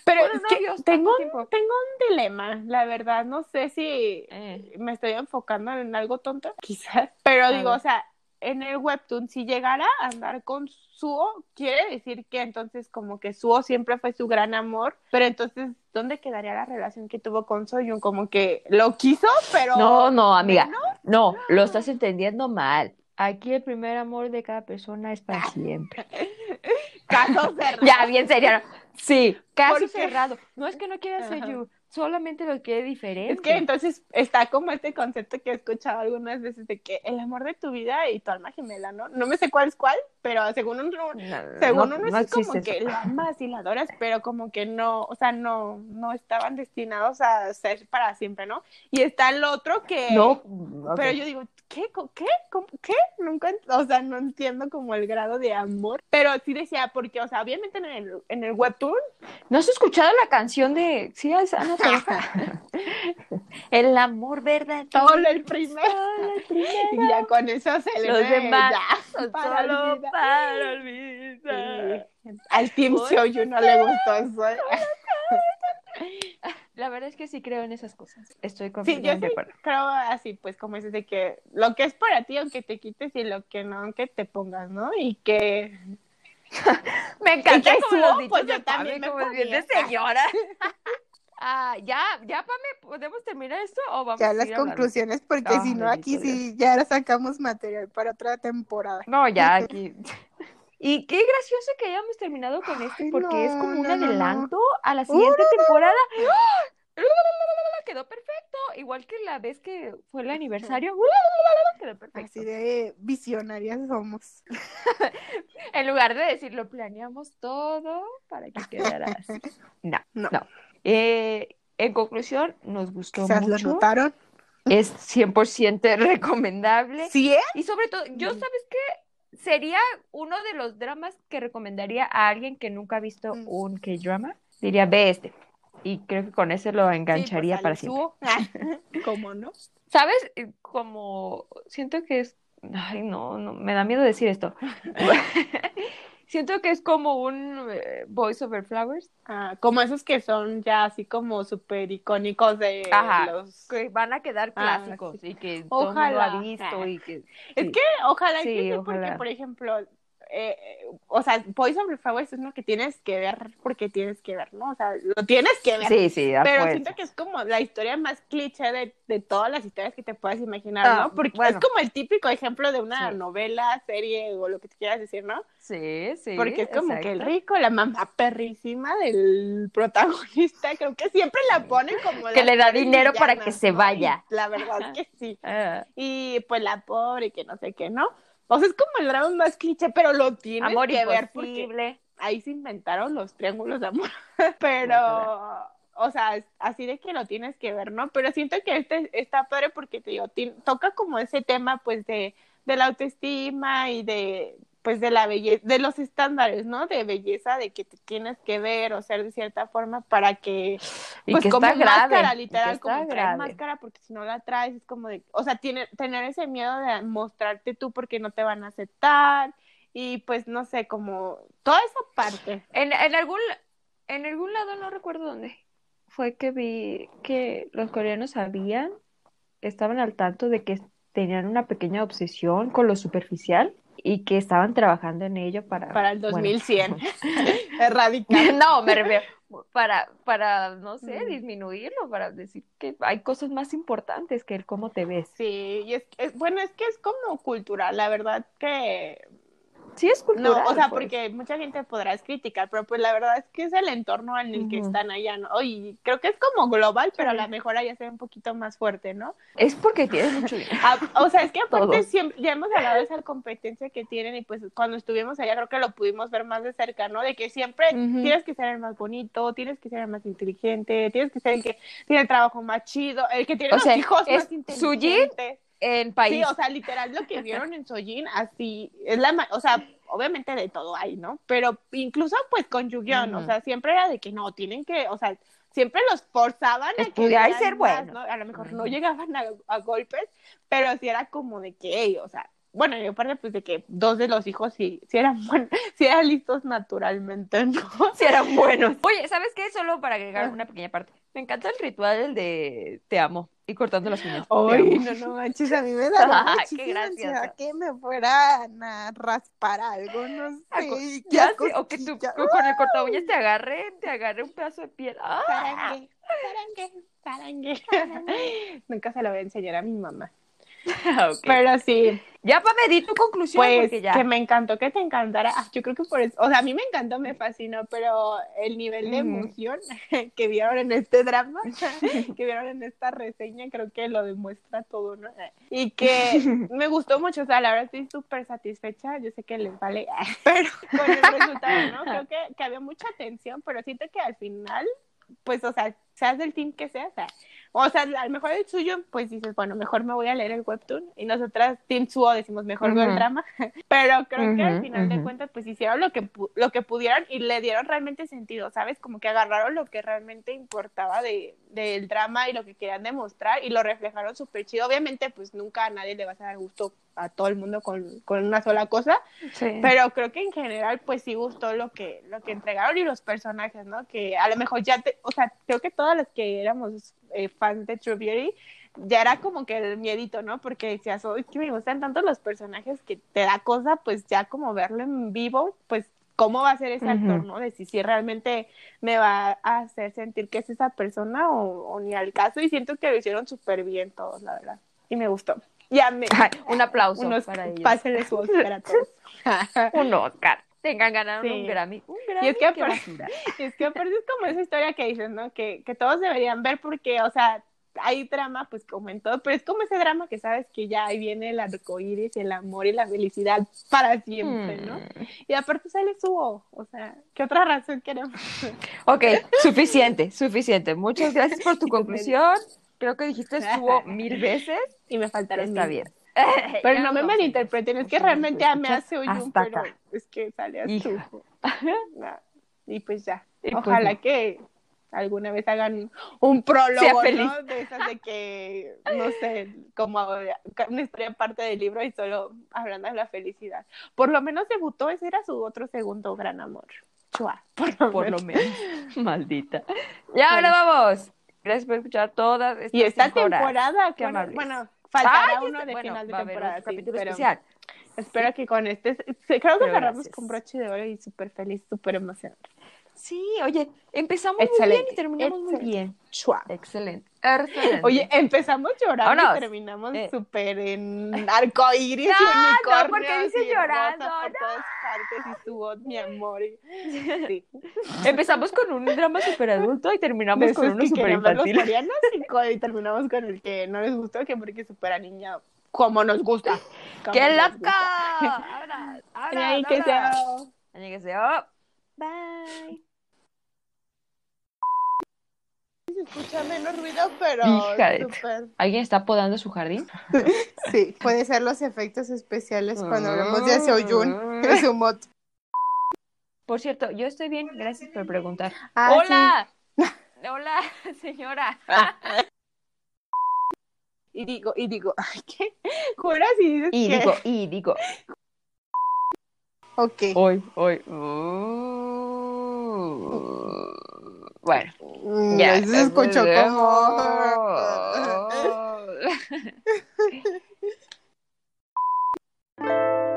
[0.05, 4.73] Pero es que tengo, un- tengo un dilema, la verdad, no sé si Eh.
[4.77, 7.79] me estoy enfocando en algo tonto, quizás, pero A digo, ver.
[7.79, 8.05] o sea,
[8.41, 13.33] en el webtoon, si llegara a andar con Suo, quiere decir que entonces como que
[13.33, 17.67] Suo siempre fue su gran amor, pero entonces, ¿dónde quedaría la relación que tuvo con
[17.67, 17.99] Soyun?
[17.99, 19.75] Como que lo quiso, pero...
[19.77, 20.69] No, no, amiga.
[21.03, 22.93] No, lo estás entendiendo mal.
[23.17, 26.05] Aquí el primer amor de cada persona es para siempre.
[27.07, 27.85] Caso cerrado.
[27.85, 28.49] Ya, bien serio.
[28.97, 30.37] Sí, caso cerrado.
[30.55, 33.33] No es que no quiera you, solamente lo quiere diferente.
[33.33, 37.19] Es que entonces está como este concepto que he escuchado algunas veces de que el
[37.19, 39.07] amor de tu vida y tu alma gemela, ¿no?
[39.09, 42.29] No me sé cuál es cuál, pero según uno, No, según no- uno no es
[42.29, 46.11] como que la amas y la adoras, pero como que no, o sea, no, no
[46.11, 48.61] estaban destinados a ser para siempre, ¿no?
[48.91, 50.93] Y está el otro que, No, ok.
[50.97, 51.89] pero yo digo, ¿qué?
[51.93, 52.25] ¿Cómo- ¿Qué?
[52.51, 52.93] ¿Cómo- ¿Qué?
[53.19, 57.27] Nunca, o sea, no entiendo como el grado de amor, pero sí decía, porque, o
[57.27, 58.93] sea, obviamente en el, en el webtoon,
[59.49, 62.61] ¿No has escuchado la canción de sí, es Ana Torroja?
[63.71, 64.89] El amor verdadero.
[64.89, 66.89] todo el primero, solo el primero.
[66.93, 70.11] y ya con eso se le Los demás ya, para solo olvidar.
[70.11, 72.07] para olvidar.
[72.23, 72.29] Sí.
[72.49, 74.47] Al Team Oye, Seoyu no le gustó eso.
[74.49, 74.57] ¿eh?
[76.75, 78.37] La verdad es que sí creo en esas cosas.
[78.41, 79.51] Estoy Sí, yo completamente sí de acuerdo.
[79.61, 83.15] creo así, pues como dices, de que lo que es para ti, aunque te quites,
[83.15, 84.91] y lo que no, aunque te pongas, ¿no?
[84.97, 85.77] Y que...
[87.23, 90.21] Me encanta que como subo, los dichos pues, yo también me como bien de señora.
[91.37, 95.75] Ah, ya, ya, Pame, ¿podemos terminar esto o vamos Ya a las conclusiones, porque si
[95.75, 99.01] no, aquí sí ya sacamos material para otra temporada.
[99.07, 99.95] No, ya aquí.
[100.79, 104.93] Y qué gracioso que hayamos terminado con Ay, porque es como un no, adelanto a
[104.93, 105.93] la siguiente temporada.
[106.29, 106.75] ¡Ah!
[107.85, 108.57] Quedó perfecto.
[108.77, 110.95] igual que la vez que fue el aniversario,
[111.79, 112.25] quedó perfecto.
[112.25, 114.43] Así de visionarias somos.
[115.73, 119.33] En lugar de decir, lo planeamos todo para que quedara así.
[119.83, 120.29] No, No.
[120.85, 123.67] Eh, en conclusión, nos gustó Quizás lo mucho.
[123.69, 124.13] notaron.
[124.65, 127.09] Es 100% recomendable.
[127.09, 127.43] ¿Sí es?
[127.53, 128.39] Y sobre todo, yo, Mm.
[128.39, 129.37] ¿sabes qué?
[129.37, 129.79] Sería
[130.11, 133.47] uno de los dramas que recomendaría a alguien que nunca ha visto Mm.
[133.47, 134.37] un K-drama.
[134.61, 135.33] Diría, ve este.
[135.83, 138.01] Y creo que con ese lo engancharía Sí, pues, para al siempre.
[138.01, 138.17] subo.
[139.05, 139.51] ¿Cómo no?
[139.87, 140.31] ¿Sabes?
[140.35, 142.37] Eh, Como siento que es.
[142.73, 144.55] Ay, no, no, me da miedo decir esto.
[146.27, 149.11] Siento que es como un eh, Voice Over Flowers.
[149.25, 153.67] Ah, como esos que son ya así como súper icónicos de Ajá, los...
[153.67, 156.25] que van a quedar Ah, clásicos y que todo el mundo Ojalá.
[156.37, 157.23] ha visto y que
[157.55, 159.17] Es que ojalá Sí, que sí, porque, ojalá.
[159.17, 159.77] por ejemplo,
[160.29, 160.57] eh,
[161.07, 164.71] o sea, Over Flowers es uno que tienes que ver porque tienes que ver, ¿no?
[164.71, 165.87] O sea, lo tienes que ver.
[165.87, 169.65] Sí, sí, Pero siento que es como la historia más cliché de, de todas las
[169.65, 171.15] historias que te puedas imaginar, Ah, ¿no?
[171.15, 171.57] Porque bueno.
[171.57, 173.17] es como el típico ejemplo de una Sí.
[173.17, 175.41] novela, serie o lo que te quieras decir, ¿no?
[175.57, 176.35] Sí, sí.
[176.37, 181.65] Porque es como que el rico, la mamá perrísima del protagonista, creo que siempre la
[181.67, 184.23] ponen como Que le da dinero para que se vaya.
[184.29, 185.39] La verdad es que sí.
[185.43, 188.07] Ah, Y pues la pobre, que no sé qué, ¿no?
[188.47, 191.99] O sea, es como el drama más cliché, pero lo tienes amor que ver porque
[192.17, 194.09] ahí se inventaron los triángulos de amor.
[194.59, 198.09] pero, o sea, así de que lo tienes que ver, ¿no?
[198.09, 200.27] Pero siento que este está padre porque te digo,
[200.63, 202.35] toca como ese tema, pues, de,
[202.65, 206.87] de la autoestima y de, pues, de la belleza, de los estándares, ¿no?
[206.87, 210.79] De belleza, de que te tienes que ver o ser de cierta forma para que
[211.25, 214.39] Y pues que como está máscara, y literal, como traer máscara, porque si no la
[214.39, 218.29] traes es como de, o sea, tiene, tener ese miedo de mostrarte tú porque no
[218.31, 219.53] te van a aceptar
[219.91, 222.63] y pues no sé, como toda esa parte.
[222.71, 223.39] En, en algún
[224.07, 225.57] en algún lado no recuerdo dónde
[226.15, 228.89] fue que vi que los coreanos sabían,
[229.59, 230.79] estaban al tanto de que
[231.11, 236.11] tenían una pequeña obsesión con lo superficial y que estaban trabajando en ello para Para
[236.11, 236.97] el bueno, 2100,
[237.79, 238.53] erradicar.
[238.55, 239.23] no, me refiero
[239.71, 241.29] para para no sé, Mm.
[241.29, 245.29] disminuirlo, para decir que hay cosas más importantes que el cómo te ves.
[245.37, 249.27] Sí, y es, es- bueno, es que es como cultural, la verdad que
[249.95, 250.63] Sí es cultural.
[250.63, 251.03] No, o sea, pues.
[251.03, 254.53] porque mucha gente podrás criticar, pero pues la verdad es que es el entorno en
[254.53, 255.61] el que están allá, ¿no?
[255.61, 258.53] Y creo que es como global, pero a lo mejor allá se ve un poquito
[258.53, 259.35] más fuerte, ¿no?
[259.55, 260.77] es porque tienes mucho dinero.
[260.83, 262.05] Ah, o sea, es que aparte Todos.
[262.07, 265.69] siempre, ya hemos hablado de esa competencia que tienen y pues cuando estuvimos allá creo
[265.69, 267.21] que lo pudimos ver más de cerca, ¿no?
[267.21, 267.87] De que siempre
[268.21, 271.53] tienes que ser el más bonito, tienes que ser el más inteligente, tienes que ser
[271.53, 274.43] el que tiene el trabajo más chido, el que tiene O los sea, hijos es
[274.43, 275.59] más inteligentes.
[275.79, 276.35] En país.
[276.35, 280.55] Sí, o sea, literal lo que vieron en Sojin, así, es la, o sea, obviamente
[280.55, 281.39] de todo hay, ¿no?
[281.45, 285.17] Pero incluso pues con Yu-Gi-Oh, o sea, siempre era de que no, tienen que, o
[285.17, 285.37] sea,
[285.71, 288.13] siempre los forzaban a que y ser buenos.
[288.13, 288.19] ¿no?
[288.21, 290.29] A lo mejor no llegaban a, a golpes,
[290.69, 294.17] pero sí era como de que, o sea, bueno, y aparte pues de que dos
[294.17, 297.81] de los hijos sí, sí eran buenos, sí eran listos naturalmente, ¿no?
[298.15, 298.97] si eran buenos.
[299.03, 299.71] Oye, ¿sabes qué?
[299.71, 300.49] Solo para agregar Ah.
[300.49, 301.11] una pequeña parte.
[301.33, 304.47] Me encanta el ritual el de te amo y cortando las uñas.
[304.49, 307.27] Ay, no, no manches, a mí me da Qué muchísima gracioso.
[307.29, 310.89] ansiedad que me fueran a raspar algo, no Ah, sé.
[310.89, 314.51] qué Ya sé, o que tú con el corta uñas te agarre, te agarre un
[314.53, 315.17] pedazo de piel.
[315.21, 315.41] ¡Ah!
[316.41, 316.91] Sarangue,
[317.23, 318.83] sarangue, sarangue.
[318.87, 320.31] Nunca se lo voy a enseñar a mi mamá.
[321.31, 321.39] Ok.
[321.43, 324.13] Pero sí, Ya para medir tu conclusión, pues ya.
[324.13, 325.51] que me encantó que te encantara.
[325.55, 328.35] Ah, yo creo que por eso, o sea, a mí me encantó, me fascinó, pero
[328.61, 329.79] el nivel de emoción
[330.35, 331.59] que vieron en este drama,
[332.37, 335.29] que vieron en esta reseña, creo que lo demuestra todo, ¿no?
[335.71, 339.57] Y que me gustó mucho, o sea, la verdad estoy súper satisfecha, yo sé que
[339.57, 340.07] les vale,
[340.43, 342.03] pero con el resultado, ¿no?
[342.03, 344.85] Creo que, que había mucha tensión, pero siento que al final,
[345.43, 347.27] pues, o sea, seas del team que seas, o sea,
[347.77, 350.51] o sea, a lo mejor el suyo, pues dices, bueno, mejor me voy a leer
[350.51, 351.11] el webtoon.
[351.17, 353.43] Y nosotras, Team Suo, decimos, mejor veo el drama.
[353.89, 357.39] Pero creo que al final de cuentas, pues hicieron lo que, lo que pudieron y
[357.39, 358.97] le dieron realmente sentido, ¿sabes?
[358.99, 363.61] Como que agarraron lo que realmente importaba de, del drama y lo que querían demostrar
[363.61, 364.87] y lo reflejaron súper chido.
[364.87, 368.19] Obviamente, pues nunca a nadie le vas a dar gusto a todo el mundo con,
[368.21, 369.17] con una sola cosa,
[369.53, 369.79] Sí.
[369.81, 373.21] pero creo que en general pues sí gustó lo que lo que entregaron y los
[373.21, 374.05] personajes, ¿no?
[374.07, 377.49] Que a lo mejor ya te, o sea, creo que todas las que éramos eh,
[377.49, 378.53] fans de True Beauty
[378.97, 380.59] ya era como que el miedito, ¿no?
[380.59, 384.25] Porque decías, "Oh, es que me gustan tanto los personajes que te da cosa pues
[384.27, 387.13] ya como verlo en vivo, pues cómo va a ser ese Ujú.
[387.13, 387.59] actor, ¿no?
[387.59, 388.67] De si, si realmente
[389.01, 392.69] me va a hacer sentir que es esa persona o, o ni al caso y
[392.69, 394.79] siento que lo hicieron súper bien todos, la verdad.
[395.09, 395.55] Y me gustó.
[395.89, 397.81] Ya me Ay, un aplauso unos para ellos.
[397.81, 399.09] pásenle su Oscar a todos.
[399.93, 400.63] Un Oscar.
[400.81, 401.49] Tengan ganado Sí.
[401.49, 402.03] un Grammy.
[402.05, 402.45] Un Grammy.
[402.47, 403.25] Y es que aparte-.
[403.57, 405.51] Y es que aparte es como esa historia que dices, ¿no?
[405.53, 407.63] Que, que todos deberían ver porque, o sea,
[407.97, 411.05] hay drama, pues como en todo, pero es como ese drama que sabes que ya
[411.05, 414.95] ahí viene el arco iris, el amor y la felicidad para siempre, ¿no?
[414.99, 415.27] Mm.
[415.47, 418.33] Y aparte sale Suo, o sea, ¿qué otra razón queremos?
[419.05, 419.23] Ok,
[419.61, 420.93] suficiente, suficiente.
[420.93, 422.55] Muchas gracias por tu conclusión.
[422.97, 424.79] Creo que dijiste subo mil veces.
[425.07, 425.89] Y me faltaron Está mil.
[425.89, 426.13] bien.
[426.83, 429.79] Pero Ya no me malinterpreten, es que Pues, realmente pues, me hace Oyun, hasta pero
[429.79, 429.95] acá.
[430.11, 430.85] es que sale a.
[430.85, 432.37] No,
[432.87, 433.45] Y pues ya.
[433.63, 434.21] Y pues Ojalá no.
[434.21, 434.59] que
[435.11, 437.23] alguna vez hagan un prólogo.
[437.23, 437.63] ¿no?
[437.63, 440.27] De esas de que, no sé, como
[440.89, 443.85] una historia parte del libro y solo hablando de la felicidad.
[444.13, 446.85] Por lo menos debutó, ese era su otro segundo gran amor.
[447.31, 448.43] Chua, por lo Por lo menos.
[448.43, 449.17] menos.
[449.17, 449.83] Maldita.
[450.35, 451.31] Ya, ahora vamos.
[451.65, 454.53] Gracias por escuchar todas estas Y esta temporada, Qué amables.
[454.53, 457.59] bueno, faltará Ay, uno este- de bueno, final de temporada, sí, capítulo pero especial.
[458.17, 459.15] espero que con este,
[459.47, 462.69] creo que cerramos con broche de oro y súper feliz, súper emocionante.
[463.15, 465.97] Sí, oye, empezamos muy Excelente, bien y terminamos muy excelente.
[465.97, 466.15] bien.
[466.31, 466.63] Chua.
[466.67, 467.31] Excelente.
[467.41, 468.01] Excelente.
[468.03, 469.57] Oye, empezamos llorando Vámonos.
[469.57, 470.27] y terminamos Eh.
[470.29, 474.57] súper en arcoíris No, y no, unicornios porque dice y llorando, por no.
[474.59, 476.61] todas partes y su voz, mi amor.
[477.47, 477.65] Sí.
[478.25, 481.75] empezamos con un drama super adulto y terminamos con uno los infantil.
[481.77, 485.59] coreanos y, y terminamos con el que no les gustó, que porque supera niña
[485.91, 486.77] como nos gusta.
[487.23, 487.93] como ¡Qué nos loca!
[488.41, 489.21] gusta.
[489.33, 490.31] Ahora, que sea-
[490.93, 491.65] Annyeonghaseyo.
[492.17, 493.03] Bye.
[496.13, 498.67] Se escucha menos ruido, pero Hija de- súper.
[498.77, 500.07] ¿Alguien está podando su jardín?
[500.91, 505.17] Sí, puede ser los efectos especiales cuando hablamos de Seoyun, de su mod.
[506.67, 508.71] Por cierto, yo estoy bien, gracias por preguntar.
[508.93, 509.67] Ah, ¡Hola!
[510.49, 510.79] Hola,
[511.21, 511.79] señora.
[514.37, 515.13] Y digo, y digo,
[515.45, 515.77] ¿qué?
[516.17, 517.95] Juras y dices Y digo, y digo,
[519.97, 520.21] Ok.
[520.35, 521.01] Hoy, hoy.
[521.07, 521.55] Uh,
[524.61, 524.93] bueno.
[525.23, 525.85] Mm, ya.
[525.85, 526.79] Se escuchó como.
[526.81, 527.65] Oh.